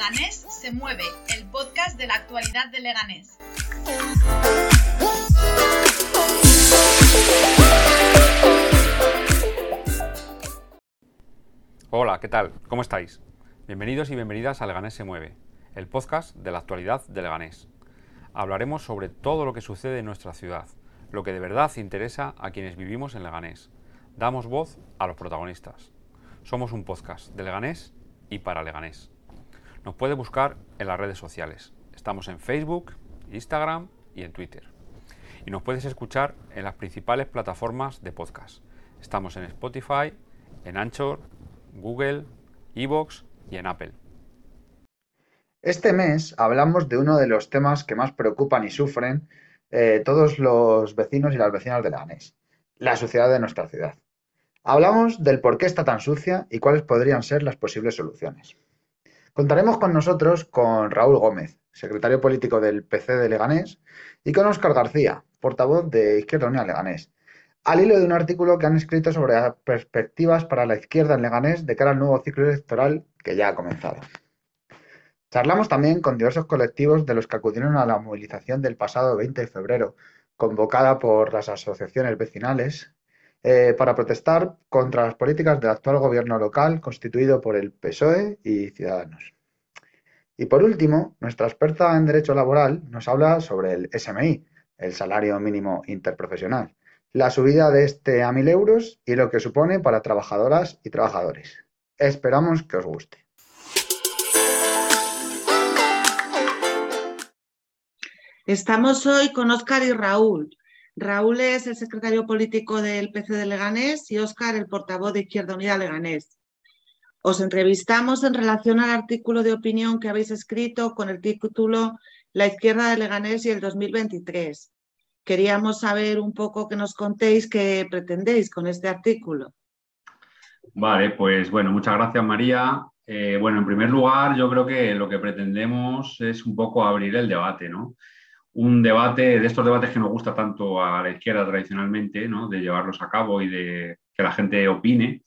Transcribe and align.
Leganés 0.00 0.46
se 0.48 0.72
mueve, 0.72 1.04
el 1.36 1.44
podcast 1.50 1.98
de 1.98 2.06
la 2.06 2.14
actualidad 2.14 2.70
de 2.70 2.80
Leganés. 2.80 3.36
Hola, 11.90 12.18
¿qué 12.18 12.28
tal? 12.28 12.54
¿Cómo 12.68 12.80
estáis? 12.80 13.20
Bienvenidos 13.66 14.08
y 14.08 14.14
bienvenidas 14.14 14.62
a 14.62 14.66
Leganés 14.66 14.94
se 14.94 15.04
mueve, 15.04 15.36
el 15.74 15.86
podcast 15.86 16.34
de 16.34 16.50
la 16.50 16.58
actualidad 16.60 17.06
de 17.06 17.20
Leganés. 17.20 17.68
Hablaremos 18.32 18.82
sobre 18.82 19.10
todo 19.10 19.44
lo 19.44 19.52
que 19.52 19.60
sucede 19.60 19.98
en 19.98 20.06
nuestra 20.06 20.32
ciudad, 20.32 20.66
lo 21.10 21.24
que 21.24 21.34
de 21.34 21.40
verdad 21.40 21.70
interesa 21.76 22.34
a 22.38 22.52
quienes 22.52 22.76
vivimos 22.76 23.14
en 23.14 23.22
Leganés. 23.22 23.68
Damos 24.16 24.46
voz 24.46 24.78
a 24.98 25.06
los 25.06 25.16
protagonistas. 25.16 25.92
Somos 26.42 26.72
un 26.72 26.84
podcast 26.84 27.34
de 27.34 27.44
Leganés 27.44 27.92
y 28.30 28.38
para 28.38 28.62
Leganés. 28.62 29.10
Nos 29.84 29.94
puede 29.94 30.14
buscar 30.14 30.56
en 30.78 30.88
las 30.88 31.00
redes 31.00 31.16
sociales. 31.16 31.72
Estamos 31.94 32.28
en 32.28 32.38
Facebook, 32.38 32.96
Instagram 33.30 33.88
y 34.14 34.24
en 34.24 34.32
Twitter. 34.32 34.64
Y 35.46 35.50
nos 35.50 35.62
puedes 35.62 35.86
escuchar 35.86 36.34
en 36.54 36.64
las 36.64 36.74
principales 36.74 37.26
plataformas 37.26 38.02
de 38.02 38.12
podcast. 38.12 38.62
Estamos 39.00 39.36
en 39.38 39.44
Spotify, 39.44 40.12
en 40.66 40.76
Anchor, 40.76 41.20
Google, 41.72 42.26
Evox 42.74 43.24
y 43.50 43.56
en 43.56 43.66
Apple. 43.66 43.92
Este 45.62 45.94
mes 45.94 46.34
hablamos 46.36 46.88
de 46.90 46.98
uno 46.98 47.16
de 47.16 47.26
los 47.26 47.48
temas 47.48 47.82
que 47.82 47.94
más 47.94 48.12
preocupan 48.12 48.64
y 48.64 48.70
sufren 48.70 49.28
eh, 49.70 50.02
todos 50.04 50.38
los 50.38 50.94
vecinos 50.94 51.34
y 51.34 51.38
las 51.38 51.52
vecinas 51.52 51.82
de 51.82 51.90
Leganés, 51.90 52.36
la 52.76 52.96
suciedad 52.96 53.30
de 53.30 53.40
nuestra 53.40 53.66
ciudad. 53.66 53.94
Hablamos 54.62 55.24
del 55.24 55.40
por 55.40 55.56
qué 55.56 55.64
está 55.64 55.84
tan 55.84 56.00
sucia 56.00 56.46
y 56.50 56.58
cuáles 56.58 56.82
podrían 56.82 57.22
ser 57.22 57.42
las 57.42 57.56
posibles 57.56 57.96
soluciones. 57.96 58.58
Contaremos 59.32 59.78
con 59.78 59.92
nosotros 59.92 60.44
con 60.44 60.90
Raúl 60.90 61.18
Gómez, 61.18 61.58
secretario 61.72 62.20
político 62.20 62.60
del 62.60 62.84
PC 62.84 63.16
de 63.16 63.28
Leganés, 63.28 63.80
y 64.24 64.32
con 64.32 64.46
Óscar 64.46 64.74
García, 64.74 65.24
portavoz 65.40 65.88
de 65.88 66.18
Izquierda 66.18 66.48
Unida 66.48 66.66
Leganés, 66.66 67.12
al 67.64 67.80
hilo 67.80 67.98
de 67.98 68.04
un 68.04 68.12
artículo 68.12 68.58
que 68.58 68.66
han 68.66 68.76
escrito 68.76 69.12
sobre 69.12 69.34
las 69.34 69.54
perspectivas 69.64 70.44
para 70.44 70.66
la 70.66 70.76
izquierda 70.76 71.14
en 71.14 71.22
Leganés 71.22 71.66
de 71.66 71.76
cara 71.76 71.92
al 71.92 71.98
nuevo 71.98 72.20
ciclo 72.22 72.48
electoral 72.48 73.04
que 73.22 73.36
ya 73.36 73.48
ha 73.48 73.54
comenzado. 73.54 74.00
Charlamos 75.30 75.68
también 75.68 76.00
con 76.00 76.18
diversos 76.18 76.46
colectivos 76.46 77.06
de 77.06 77.14
los 77.14 77.28
que 77.28 77.36
acudieron 77.36 77.76
a 77.76 77.86
la 77.86 77.98
movilización 77.98 78.62
del 78.62 78.76
pasado 78.76 79.16
20 79.16 79.42
de 79.42 79.46
febrero, 79.46 79.94
convocada 80.36 80.98
por 80.98 81.32
las 81.32 81.48
asociaciones 81.48 82.18
vecinales, 82.18 82.92
eh, 83.42 83.74
para 83.76 83.94
protestar 83.94 84.56
contra 84.68 85.06
las 85.06 85.14
políticas 85.14 85.58
del 85.60 85.70
actual 85.70 85.98
gobierno 85.98 86.38
local 86.38 86.80
constituido 86.80 87.40
por 87.40 87.56
el 87.56 87.72
PSOE 87.72 88.38
y 88.44 88.68
Ciudadanos. 88.70 89.32
Y 90.36 90.46
por 90.46 90.62
último, 90.62 91.16
nuestra 91.20 91.46
experta 91.46 91.96
en 91.96 92.06
Derecho 92.06 92.34
Laboral 92.34 92.82
nos 92.90 93.08
habla 93.08 93.40
sobre 93.40 93.72
el 93.72 93.90
SMI, 93.92 94.44
el 94.78 94.92
Salario 94.92 95.38
Mínimo 95.40 95.82
Interprofesional, 95.86 96.74
la 97.12 97.30
subida 97.30 97.70
de 97.70 97.84
este 97.84 98.22
a 98.22 98.30
1.000 98.30 98.48
euros 98.50 99.00
y 99.04 99.16
lo 99.16 99.30
que 99.30 99.40
supone 99.40 99.80
para 99.80 100.02
trabajadoras 100.02 100.78
y 100.84 100.90
trabajadores. 100.90 101.64
Esperamos 101.98 102.62
que 102.62 102.76
os 102.76 102.86
guste. 102.86 103.26
Estamos 108.46 109.06
hoy 109.06 109.32
con 109.32 109.50
Óscar 109.50 109.82
y 109.82 109.92
Raúl, 109.92 110.56
Raúl 111.00 111.40
es 111.40 111.66
el 111.66 111.76
secretario 111.76 112.26
político 112.26 112.82
del 112.82 113.10
PC 113.10 113.34
de 113.34 113.46
Leganés 113.46 114.10
y 114.10 114.18
Óscar 114.18 114.54
el 114.54 114.66
portavoz 114.66 115.14
de 115.14 115.20
Izquierda 115.20 115.54
Unida 115.54 115.78
Leganés. 115.78 116.38
Os 117.22 117.40
entrevistamos 117.40 118.22
en 118.22 118.34
relación 118.34 118.80
al 118.80 118.90
artículo 118.90 119.42
de 119.42 119.52
opinión 119.52 119.98
que 119.98 120.08
habéis 120.08 120.30
escrito 120.30 120.94
con 120.94 121.08
el 121.08 121.20
título 121.20 121.98
La 122.32 122.46
izquierda 122.46 122.90
de 122.90 122.98
Leganés 122.98 123.46
y 123.46 123.50
el 123.50 123.60
2023. 123.60 124.72
Queríamos 125.24 125.80
saber 125.80 126.20
un 126.20 126.32
poco 126.32 126.68
que 126.68 126.76
nos 126.76 126.94
contéis 126.94 127.48
qué 127.48 127.86
pretendéis 127.90 128.50
con 128.50 128.66
este 128.66 128.88
artículo. 128.88 129.54
Vale, 130.74 131.10
pues 131.10 131.50
bueno, 131.50 131.72
muchas 131.72 131.94
gracias 131.94 132.24
María. 132.24 132.82
Eh, 133.06 133.38
bueno, 133.40 133.58
en 133.58 133.66
primer 133.66 133.88
lugar, 133.88 134.36
yo 134.36 134.48
creo 134.50 134.66
que 134.66 134.94
lo 134.94 135.08
que 135.08 135.18
pretendemos 135.18 136.16
es 136.20 136.46
un 136.46 136.54
poco 136.54 136.84
abrir 136.84 137.16
el 137.16 137.28
debate, 137.28 137.68
¿no? 137.68 137.96
Un 138.54 138.82
debate, 138.82 139.38
de 139.38 139.46
estos 139.46 139.64
debates 139.64 139.90
que 139.90 139.98
nos 140.00 140.10
gusta 140.10 140.34
tanto 140.34 140.82
a 140.82 141.02
la 141.02 141.10
izquierda 141.10 141.46
tradicionalmente, 141.46 142.28
¿no? 142.28 142.48
de 142.48 142.60
llevarlos 142.60 143.00
a 143.00 143.08
cabo 143.08 143.40
y 143.40 143.48
de 143.48 143.98
que 144.12 144.22
la 144.22 144.32
gente 144.32 144.66
opine, 144.68 145.22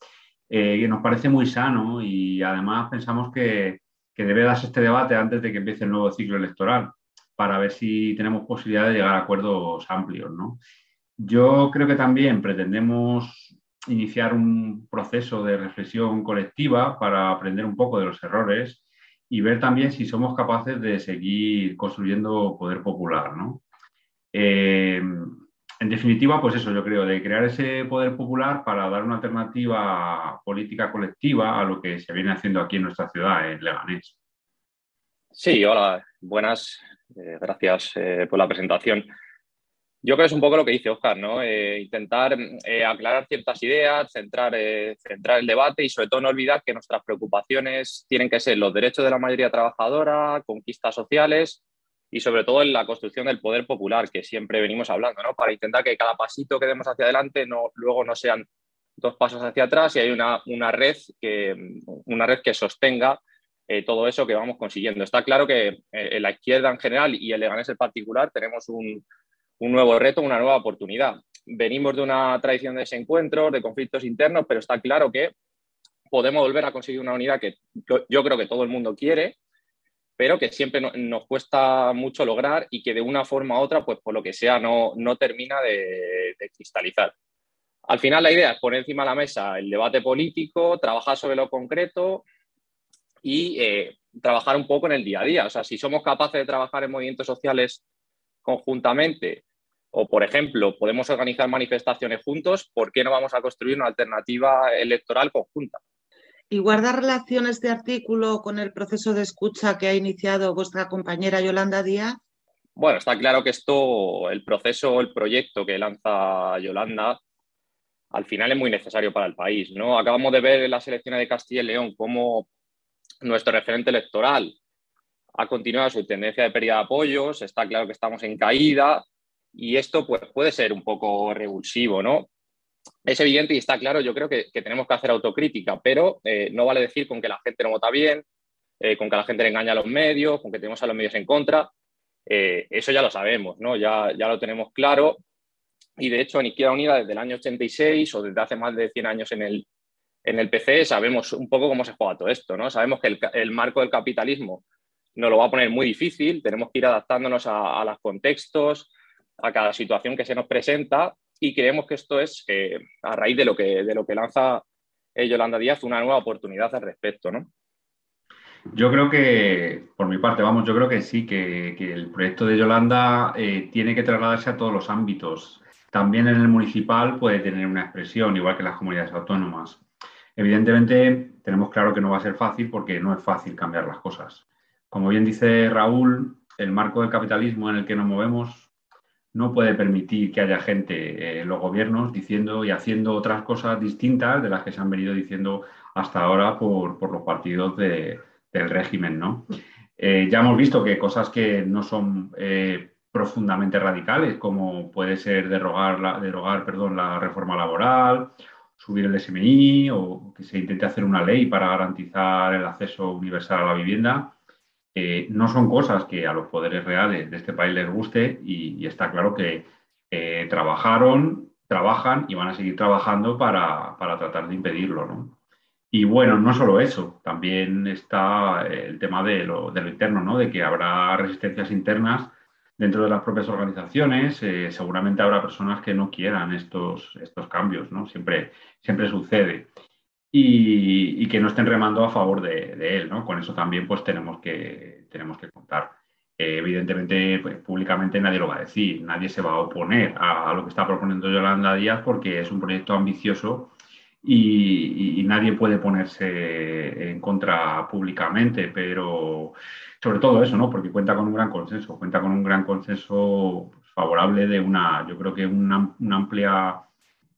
eh, 0.49 0.79
que 0.79 0.87
nos 0.87 1.01
parece 1.01 1.29
muy 1.29 1.45
sano 1.45 2.01
y 2.01 2.43
además 2.43 2.89
pensamos 2.89 3.31
que, 3.31 3.79
que, 4.13 4.25
debe 4.25 4.43
darse 4.43 4.67
este 4.67 4.81
debate 4.81 5.15
antes 5.15 5.41
de 5.41 5.51
que 5.51 5.59
empiece 5.59 5.85
el 5.85 5.91
nuevo 5.91 6.11
ciclo 6.11 6.37
electoral 6.37 6.91
para 7.35 7.57
ver 7.57 7.71
si 7.71 8.13
tenemos 8.15 8.45
posibilidad 8.45 8.87
de 8.87 8.93
llegar 8.93 9.15
a 9.15 9.19
acuerdos 9.19 9.85
amplios. 9.89 10.31
¿no? 10.31 10.59
Yo 11.17 11.71
creo 11.71 11.87
que 11.87 11.95
también 11.95 12.41
pretendemos 12.41 13.57
iniciar 13.87 14.33
un 14.33 14.87
proceso 14.89 15.43
de 15.43 15.57
reflexión 15.57 16.23
colectiva 16.23 16.99
para 16.99 17.31
aprender 17.31 17.65
un 17.65 17.75
poco 17.75 17.99
de 17.99 18.05
los 18.05 18.23
errores 18.23 18.82
y 19.33 19.41
ver 19.41 19.59
también 19.59 19.91
si 19.91 20.05
somos 20.05 20.35
capaces 20.35 20.79
de 20.79 20.99
seguir 20.99 21.75
construyendo 21.75 22.55
poder 22.55 22.83
popular. 22.83 23.35
¿no? 23.35 23.63
Eh, 24.31 25.01
en 25.79 25.89
definitiva, 25.89 26.39
pues 26.39 26.53
eso, 26.53 26.71
yo 26.71 26.83
creo, 26.83 27.03
de 27.03 27.19
crear 27.23 27.43
ese 27.43 27.83
poder 27.85 28.15
popular 28.15 28.63
para 28.63 28.87
dar 28.91 29.01
una 29.01 29.15
alternativa 29.15 30.39
política 30.45 30.91
colectiva 30.91 31.59
a 31.59 31.63
lo 31.63 31.81
que 31.81 31.99
se 31.99 32.13
viene 32.13 32.31
haciendo 32.31 32.61
aquí 32.61 32.75
en 32.75 32.83
nuestra 32.83 33.09
ciudad, 33.09 33.51
en 33.51 33.63
Leganés. 33.63 34.15
Sí, 35.31 35.65
hola, 35.65 36.05
buenas, 36.21 36.79
eh, 37.15 37.39
gracias 37.41 37.93
eh, 37.95 38.27
por 38.29 38.37
la 38.37 38.47
presentación. 38.47 39.03
Yo 40.05 40.15
creo 40.15 40.25
que 40.25 40.27
es 40.27 40.33
un 40.33 40.41
poco 40.41 40.57
lo 40.57 40.65
que 40.65 40.71
dice 40.71 40.89
Oscar, 40.89 41.15
¿no? 41.15 41.41
Eh, 41.41 41.79
intentar 41.79 42.37
eh, 42.65 42.83
aclarar 42.83 43.25
ciertas 43.25 43.63
ideas, 43.63 44.11
centrar, 44.11 44.53
eh, 44.53 44.97
centrar 44.99 45.39
el 45.39 45.47
debate 45.47 45.85
y 45.85 45.89
sobre 45.89 46.09
todo 46.09 46.19
no 46.19 46.27
olvidar 46.27 46.61
que 46.61 46.73
nuestras 46.73 47.01
preocupaciones 47.05 48.05
tienen 48.09 48.29
que 48.29 48.41
ser 48.41 48.57
los 48.57 48.73
derechos 48.73 49.05
de 49.05 49.11
la 49.11 49.17
mayoría 49.17 49.49
trabajadora, 49.49 50.43
conquistas 50.45 50.93
sociales 50.93 51.63
y 52.11 52.19
sobre 52.19 52.43
todo 52.43 52.61
en 52.63 52.73
la 52.73 52.85
construcción 52.85 53.27
del 53.27 53.39
poder 53.39 53.65
popular 53.65 54.11
que 54.11 54.23
siempre 54.23 54.59
venimos 54.59 54.89
hablando, 54.89 55.23
¿no? 55.23 55.35
Para 55.35 55.53
intentar 55.53 55.85
que 55.85 55.95
cada 55.95 56.15
pasito 56.15 56.59
que 56.59 56.65
demos 56.65 56.85
hacia 56.85 57.05
adelante 57.05 57.45
no, 57.47 57.71
luego 57.75 58.03
no 58.03 58.13
sean 58.13 58.45
dos 58.97 59.15
pasos 59.15 59.41
hacia 59.41 59.63
atrás 59.63 59.95
y 59.95 59.99
hay 59.99 60.11
una, 60.11 60.41
una 60.47 60.69
red, 60.73 60.97
que, 61.21 61.55
una 62.05 62.25
red 62.25 62.41
que 62.43 62.53
sostenga 62.53 63.21
todo 63.87 64.07
eso 64.07 64.27
que 64.27 64.35
vamos 64.35 64.57
consiguiendo. 64.57 65.03
Está 65.03 65.23
claro 65.23 65.47
que 65.47 65.79
en 65.91 66.21
la 66.21 66.31
izquierda 66.31 66.69
en 66.69 66.77
general 66.77 67.15
y 67.15 67.31
el 67.31 67.39
Leganés 67.39 67.69
en 67.69 67.77
particular 67.77 68.29
tenemos 68.31 68.69
un 68.69 69.03
un 69.63 69.71
nuevo 69.71 69.97
reto, 69.97 70.21
una 70.21 70.37
nueva 70.37 70.57
oportunidad. 70.57 71.15
Venimos 71.45 71.95
de 71.95 72.01
una 72.01 72.37
tradición 72.41 72.75
de 72.75 72.81
desencuentros, 72.81 73.49
de 73.49 73.61
conflictos 73.61 74.03
internos, 74.03 74.43
pero 74.45 74.59
está 74.59 74.81
claro 74.81 75.09
que 75.09 75.31
podemos 76.09 76.43
volver 76.43 76.65
a 76.65 76.73
conseguir 76.73 76.99
una 76.99 77.13
unidad 77.13 77.39
que 77.39 77.55
yo 77.73 78.23
creo 78.23 78.37
que 78.37 78.45
todo 78.45 78.63
el 78.63 78.69
mundo 78.69 78.93
quiere, 78.93 79.37
pero 80.17 80.37
que 80.37 80.51
siempre 80.51 80.81
nos 80.81 81.25
cuesta 81.27 81.93
mucho 81.93 82.25
lograr 82.25 82.67
y 82.71 82.83
que 82.83 82.93
de 82.93 82.99
una 82.99 83.23
forma 83.23 83.57
u 83.57 83.61
otra, 83.63 83.85
pues 83.85 83.99
por 84.03 84.13
lo 84.13 84.21
que 84.21 84.33
sea, 84.33 84.59
no, 84.59 84.93
no 84.97 85.15
termina 85.15 85.61
de, 85.61 86.35
cristalizar. 86.53 87.13
Al 87.83 87.99
final 87.99 88.21
la 88.21 88.33
idea 88.33 88.51
es 88.51 88.59
poner 88.59 88.79
encima 88.79 89.03
de 89.03 89.09
la 89.09 89.15
mesa 89.15 89.59
el 89.59 89.69
debate 89.69 90.01
político, 90.01 90.77
trabajar 90.77 91.15
sobre 91.15 91.37
lo 91.37 91.49
concreto 91.49 92.25
y 93.21 93.61
eh, 93.61 93.97
trabajar 94.21 94.57
un 94.57 94.67
poco 94.67 94.87
en 94.87 94.91
el 94.91 95.05
día 95.05 95.21
a 95.21 95.25
día. 95.25 95.45
O 95.45 95.49
sea, 95.49 95.63
si 95.63 95.77
somos 95.77 96.03
capaces 96.03 96.41
de 96.41 96.45
trabajar 96.45 96.83
en 96.83 96.91
movimientos 96.91 97.25
sociales 97.25 97.85
conjuntamente 98.41 99.45
o, 99.95 100.07
por 100.07 100.23
ejemplo, 100.23 100.75
podemos 100.79 101.07
organizar 101.11 101.47
manifestaciones 101.47 102.23
juntos, 102.23 102.71
¿por 102.73 102.91
qué 102.91 103.03
no 103.03 103.11
vamos 103.11 103.35
a 103.35 103.41
construir 103.41 103.77
una 103.77 103.85
alternativa 103.85 104.75
electoral 104.75 105.31
conjunta? 105.31 105.77
¿Y 106.49 106.57
guarda 106.57 106.93
relación 106.93 107.45
este 107.45 107.69
artículo 107.69 108.41
con 108.41 108.57
el 108.57 108.73
proceso 108.73 109.13
de 109.13 109.21
escucha 109.21 109.77
que 109.77 109.87
ha 109.87 109.93
iniciado 109.93 110.55
vuestra 110.55 110.87
compañera 110.87 111.41
Yolanda 111.41 111.83
Díaz? 111.83 112.15
Bueno, 112.73 112.97
está 112.97 113.15
claro 113.19 113.43
que 113.43 113.51
esto, 113.51 114.31
el 114.31 114.43
proceso, 114.43 114.99
el 114.99 115.13
proyecto 115.13 115.63
que 115.63 115.77
lanza 115.77 116.57
Yolanda, 116.57 117.19
al 118.09 118.25
final 118.25 118.51
es 118.51 118.57
muy 118.57 118.71
necesario 118.71 119.13
para 119.13 119.27
el 119.27 119.35
país. 119.35 119.69
¿no? 119.75 119.99
Acabamos 119.99 120.31
de 120.31 120.41
ver 120.41 120.63
en 120.63 120.71
las 120.71 120.87
elecciones 120.87 121.19
de 121.19 121.27
Castilla 121.27 121.61
y 121.61 121.65
León 121.65 121.93
cómo 121.95 122.47
nuestro 123.21 123.53
referente 123.53 123.91
electoral 123.91 124.55
ha 125.35 125.47
continuado 125.47 125.91
su 125.91 126.03
tendencia 126.03 126.43
de 126.43 126.51
pérdida 126.51 126.77
de 126.77 126.81
apoyos, 126.81 127.43
está 127.43 127.67
claro 127.67 127.85
que 127.85 127.93
estamos 127.93 128.23
en 128.23 128.37
caída, 128.37 129.05
y 129.53 129.77
esto 129.77 130.05
pues, 130.05 130.21
puede 130.33 130.51
ser 130.51 130.73
un 130.73 130.83
poco 130.83 131.33
revulsivo, 131.33 132.01
¿no? 132.01 132.29
Es 133.05 133.19
evidente 133.19 133.53
y 133.53 133.57
está 133.57 133.79
claro, 133.79 134.01
yo 134.01 134.13
creo 134.13 134.27
que, 134.27 134.49
tenemos 134.51 134.87
que 134.87 134.93
hacer 134.93 135.11
autocrítica, 135.11 135.79
pero 135.81 136.19
eh, 136.23 136.49
no 136.51 136.65
vale 136.65 136.81
decir 136.81 137.07
con 137.07 137.21
que 137.21 137.29
la 137.29 137.39
gente 137.43 137.63
no 137.63 137.69
vota 137.69 137.89
bien, 137.89 138.23
eh, 138.79 138.97
con 138.97 139.09
que 139.09 139.15
la 139.15 139.23
gente 139.23 139.43
le 139.43 139.49
engaña 139.49 139.71
a 139.71 139.75
los 139.75 139.85
medios, 139.85 140.41
con 140.41 140.51
que 140.51 140.59
tenemos 140.59 140.81
a 140.83 140.87
los 140.87 140.95
medios 140.95 141.15
en 141.15 141.25
contra. 141.25 141.69
Eh, 142.25 142.67
eso 142.69 142.91
ya 142.91 143.01
lo 143.01 143.09
sabemos, 143.09 143.57
¿no? 143.59 143.75
Ya, 143.75 144.11
ya 144.17 144.27
lo 144.27 144.39
tenemos 144.39 144.73
claro. 144.73 145.17
Y 145.97 146.09
de 146.09 146.21
hecho, 146.21 146.39
en 146.39 146.47
Izquierda 146.47 146.73
Unida, 146.73 146.97
desde 146.97 147.11
el 147.11 147.17
año 147.17 147.35
86 147.35 148.15
o 148.15 148.21
desde 148.23 148.41
hace 148.41 148.55
más 148.55 148.75
de 148.75 148.89
100 148.89 149.05
años 149.05 149.31
en 149.31 149.43
el, 149.43 149.67
en 150.23 150.39
el 150.39 150.49
PC 150.49 150.85
sabemos 150.85 151.33
un 151.33 151.49
poco 151.49 151.67
cómo 151.67 151.83
se 151.83 151.93
juega 151.93 152.17
todo 152.17 152.29
esto, 152.29 152.55
¿no? 152.55 152.69
Sabemos 152.69 152.99
que 152.99 153.19
el, 153.33 153.51
marco 153.51 153.81
del 153.81 153.89
capitalismo 153.89 154.63
nos 155.15 155.29
lo 155.29 155.37
va 155.37 155.45
a 155.45 155.51
poner 155.51 155.69
muy 155.69 155.85
difícil, 155.87 156.41
tenemos 156.41 156.69
que 156.71 156.79
ir 156.79 156.85
adaptándonos 156.85 157.45
a, 157.45 157.83
los 157.85 157.99
contextos, 157.99 158.91
a 159.43 159.51
cada 159.51 159.73
situación 159.73 160.15
que 160.15 160.25
se 160.25 160.33
nos 160.33 160.47
presenta 160.47 161.13
y 161.39 161.53
creemos 161.53 161.85
que 161.85 161.95
esto 161.95 162.19
es 162.19 162.45
eh, 162.47 162.79
a 163.03 163.15
raíz 163.15 163.35
de 163.35 163.45
lo 163.45 163.55
que, 163.55 163.83
de 163.83 163.93
lo 163.93 164.05
que 164.05 164.15
lanza 164.15 164.63
eh, 165.13 165.27
Yolanda 165.27 165.59
Díaz 165.59 165.83
una 165.83 165.99
nueva 165.99 166.17
oportunidad 166.17 166.73
al 166.73 166.81
respecto, 166.81 167.31
¿no? 167.31 167.45
Yo 168.73 168.89
creo 168.89 169.09
que, 169.09 169.89
por 169.97 170.07
mi 170.07 170.17
parte, 170.19 170.41
vamos, 170.41 170.65
yo 170.65 170.73
creo 170.73 170.87
que 170.87 171.01
sí, 171.01 171.25
que, 171.25 171.75
el 171.77 172.11
proyecto 172.11 172.45
de 172.45 172.57
Yolanda 172.57 173.33
eh, 173.35 173.69
tiene 173.73 173.93
que 173.93 174.03
trasladarse 174.03 174.49
a 174.49 174.55
todos 174.55 174.71
los 174.71 174.89
ámbitos. 174.89 175.61
También 175.91 176.29
en 176.29 176.37
el 176.37 176.47
municipal 176.47 177.19
puede 177.19 177.39
tener 177.39 177.67
una 177.67 177.81
expresión, 177.81 178.37
igual 178.37 178.55
que 178.55 178.63
las 178.63 178.77
comunidades 178.77 179.11
autónomas. 179.11 179.81
Evidentemente, 180.37 181.33
tenemos 181.43 181.69
claro 181.71 181.93
que 181.93 181.99
no 181.99 182.11
va 182.11 182.17
a 182.17 182.21
ser 182.21 182.35
fácil 182.35 182.69
porque 182.69 183.01
no 183.01 183.13
es 183.13 183.21
fácil 183.21 183.53
cambiar 183.53 183.85
las 183.85 183.97
cosas. 183.97 184.47
Como 184.87 185.09
bien 185.09 185.25
dice 185.25 185.69
Raúl, 185.69 186.37
el 186.57 186.71
marco 186.71 187.01
del 187.01 187.09
capitalismo 187.09 187.69
en 187.69 187.75
el 187.75 187.85
que 187.85 187.97
nos 187.97 188.05
movemos 188.05 188.62
no 189.33 189.51
puede 189.53 189.73
permitir 189.73 190.31
que 190.31 190.41
haya 190.41 190.59
gente 190.59 191.41
en 191.41 191.49
los 191.49 191.59
gobiernos 191.59 192.13
diciendo 192.13 192.63
y 192.63 192.71
haciendo 192.71 193.13
otras 193.13 193.41
cosas 193.43 193.79
distintas 193.79 194.41
de 194.43 194.49
las 194.49 194.63
que 194.63 194.71
se 194.71 194.79
han 194.79 194.89
venido 194.89 195.13
diciendo 195.13 195.63
hasta 195.95 196.21
ahora 196.21 196.57
por, 196.57 197.11
los 197.11 197.21
partidos 197.23 197.75
del 197.75 198.19
régimen. 198.69 199.19
¿no? 199.19 199.45
Eh, 199.97 200.27
ya 200.29 200.39
hemos 200.39 200.57
visto 200.57 200.83
que 200.83 200.97
cosas 200.97 201.29
que 201.29 201.63
no 201.63 201.81
son 201.83 202.31
eh, 202.37 202.91
profundamente 203.11 203.79
radicales, 203.79 204.37
como 204.37 204.91
puede 204.91 205.17
ser 205.17 205.49
derogar, 205.49 205.99
la, 205.99 206.19
derogar 206.19 206.63
perdón, 206.65 206.95
la 206.95 207.19
reforma 207.19 207.55
laboral 207.55 208.31
subir 208.83 209.05
el 209.05 209.19
SMI 209.19 209.89
o 209.91 210.33
que 210.35 210.43
se 210.43 210.57
intente 210.57 210.85
hacer 210.85 211.05
una 211.05 211.23
ley 211.23 211.45
para 211.45 211.69
garantizar 211.69 212.53
el 212.53 212.65
acceso 212.65 213.11
universal 213.11 213.61
a 213.61 213.65
la 213.67 213.73
vivienda, 213.75 214.33
eh, 214.95 215.27
no 215.29 215.47
son 215.47 215.69
cosas 215.69 216.05
que 216.05 216.27
a 216.27 216.33
los 216.33 216.47
poderes 216.47 216.85
reales 216.85 217.31
de 217.31 217.37
este 217.37 217.53
país 217.53 217.73
les 217.73 217.89
guste 217.89 218.39
y, 218.43 218.85
está 218.85 219.11
claro 219.11 219.33
que 219.33 219.65
eh, 220.11 220.47
trabajaron, 220.49 221.49
trabajan 221.67 222.25
y 222.27 222.35
van 222.35 222.49
a 222.49 222.53
seguir 222.53 222.75
trabajando 222.75 223.37
para, 223.37 223.95
tratar 223.97 224.47
de 224.47 224.55
impedirlo. 224.55 225.37
Y 225.89 226.05
bueno, 226.05 226.39
no 226.39 226.53
solo 226.53 226.79
eso, 226.79 227.21
también 227.23 227.87
está 227.87 228.67
el 228.67 228.99
tema 228.99 229.23
de 229.23 229.45
lo, 229.45 229.71
de 229.71 229.81
interno, 229.81 230.21
¿no? 230.21 230.37
de 230.37 230.51
que 230.51 230.63
habrá 230.63 231.15
resistencias 231.17 231.71
internas 231.71 232.29
dentro 232.77 233.03
de 233.03 233.09
las 233.09 233.21
propias 233.21 233.47
organizaciones 233.49 234.41
eh, 234.43 234.71
seguramente 234.71 235.21
habrá 235.21 235.41
personas 235.41 235.81
que 235.81 235.93
no 235.93 236.09
quieran 236.09 236.53
estos, 236.53 237.15
estos 237.21 237.47
cambios, 237.47 237.91
¿no? 237.91 238.07
Siempre, 238.07 238.51
siempre 238.81 239.09
sucede. 239.09 239.67
Y, 240.35 241.27
que 241.27 241.39
no 241.39 241.47
estén 241.47 241.65
remando 241.65 242.03
a 242.03 242.09
favor 242.09 242.41
de, 242.41 242.97
él, 242.97 243.09
¿no? 243.09 243.25
Con 243.25 243.39
eso 243.39 243.53
también 243.53 243.87
pues 243.87 244.03
tenemos 244.03 244.39
que, 244.39 245.05
tenemos 245.09 245.37
que 245.37 245.49
contar. 245.49 245.91
Eh, 246.37 246.57
evidentemente, 246.57 247.39
pues, 247.39 247.57
públicamente 247.57 248.19
nadie 248.19 248.39
lo 248.39 248.47
va 248.47 248.57
a 248.57 248.61
decir, 248.61 249.01
nadie 249.03 249.29
se 249.29 249.41
va 249.41 249.51
a 249.51 249.59
oponer 249.59 250.15
a, 250.17 250.53
lo 250.53 250.63
que 250.63 250.69
está 250.69 250.85
proponiendo 250.87 251.29
Yolanda 251.31 251.75
Díaz 251.75 252.01
porque 252.03 252.39
es 252.39 252.51
un 252.51 252.59
proyecto 252.59 252.93
ambicioso 252.93 253.71
y, 254.23 255.19
y 255.19 255.23
nadie 255.23 255.53
puede 255.53 255.77
ponerse 255.77 257.11
en 257.11 257.19
contra 257.19 257.87
públicamente, 257.87 258.69
pero 258.69 259.53
sobre 260.03 260.19
todo 260.19 260.43
eso, 260.43 260.57
¿no? 260.57 260.69
Porque 260.69 260.91
cuenta 260.91 261.15
con 261.15 261.27
un 261.27 261.33
gran 261.33 261.49
consenso, 261.49 261.97
cuenta 261.97 262.19
con 262.21 262.31
un 262.31 262.43
gran 262.43 262.65
consenso 262.65 263.71
favorable 263.93 264.47
de 264.47 264.59
una, 264.59 265.05
yo 265.07 265.17
creo 265.17 265.33
que 265.33 265.45
una, 265.45 265.95
amplia, 266.11 266.81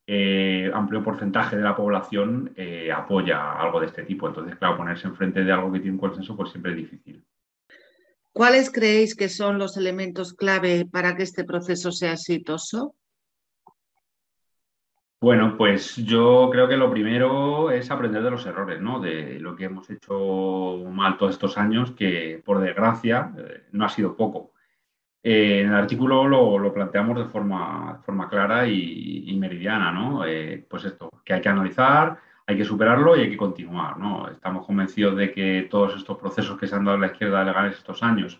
eh, 0.07 0.71
amplio 0.73 1.03
porcentaje 1.03 1.55
de 1.55 1.63
la 1.63 1.75
población 1.75 2.53
eh, 2.55 2.91
apoya 2.91 3.53
algo 3.53 3.79
de 3.79 3.87
este 3.87 4.03
tipo. 4.03 4.27
Entonces, 4.27 4.55
claro, 4.55 4.77
ponerse 4.77 5.07
enfrente 5.07 5.43
de 5.43 5.51
algo 5.51 5.71
que 5.71 5.79
tiene 5.79 5.93
un 5.93 5.99
consenso, 5.99 6.35
pues 6.35 6.51
siempre 6.51 6.71
es 6.71 6.77
difícil. 6.77 7.23
¿Cuáles 8.31 8.69
creéis 8.71 9.15
que 9.15 9.29
son 9.29 9.57
los 9.57 9.77
elementos 9.77 10.33
clave 10.33 10.85
para 10.91 11.15
que 11.15 11.23
este 11.23 11.45
proceso 11.45 11.91
sea 11.91 12.13
exitoso? 12.13 12.93
Bueno, 15.21 15.55
pues 15.57 15.95
yo 15.95 16.49
creo 16.51 16.67
que 16.67 16.77
lo 16.77 16.91
primero 16.91 17.71
es 17.71 17.89
aprender 17.89 18.21
de 18.21 18.29
los 18.29 18.45
errores, 18.45 18.79
¿no? 18.81 18.99
De 18.99 19.39
lo 19.39 19.55
que 19.55 19.63
hemos 19.63 19.89
hecho 19.89 20.83
mal 20.91 21.17
todos 21.17 21.31
estos 21.31 21.57
años, 21.57 21.91
que 21.91 22.43
por 22.45 22.59
desgracia 22.59 23.33
eh, 23.37 23.63
no 23.71 23.85
ha 23.85 23.89
sido 23.89 24.15
poco. 24.15 24.51
Eh, 25.27 25.61
en 25.61 25.69
el 25.69 25.73
artículo 25.73 26.27
lo, 26.27 26.71
planteamos 26.71 27.17
de 27.17 27.25
forma, 27.25 27.99
forma 28.05 28.29
clara 28.29 28.67
y, 28.67 29.35
meridiana, 29.39 29.91
¿no? 29.91 30.23
Eh, 30.23 30.63
pues 30.69 30.85
esto, 30.85 31.09
que 31.25 31.33
hay 31.33 31.41
que 31.41 31.49
analizar, 31.49 32.19
hay 32.45 32.55
que 32.55 32.63
superarlo 32.63 33.17
y 33.17 33.21
hay 33.21 33.31
que 33.31 33.37
continuar, 33.37 33.97
¿no? 33.97 34.29
Estamos 34.29 34.67
convencidos 34.67 35.17
de 35.17 35.31
que 35.33 35.67
todos 35.67 35.95
estos 35.95 36.19
procesos 36.19 36.59
que 36.59 36.67
se 36.67 36.75
han 36.75 36.85
dado 36.85 36.97
en 36.97 37.01
la 37.01 37.07
izquierda 37.07 37.43
legales 37.43 37.75
estos 37.75 38.03
años 38.03 38.39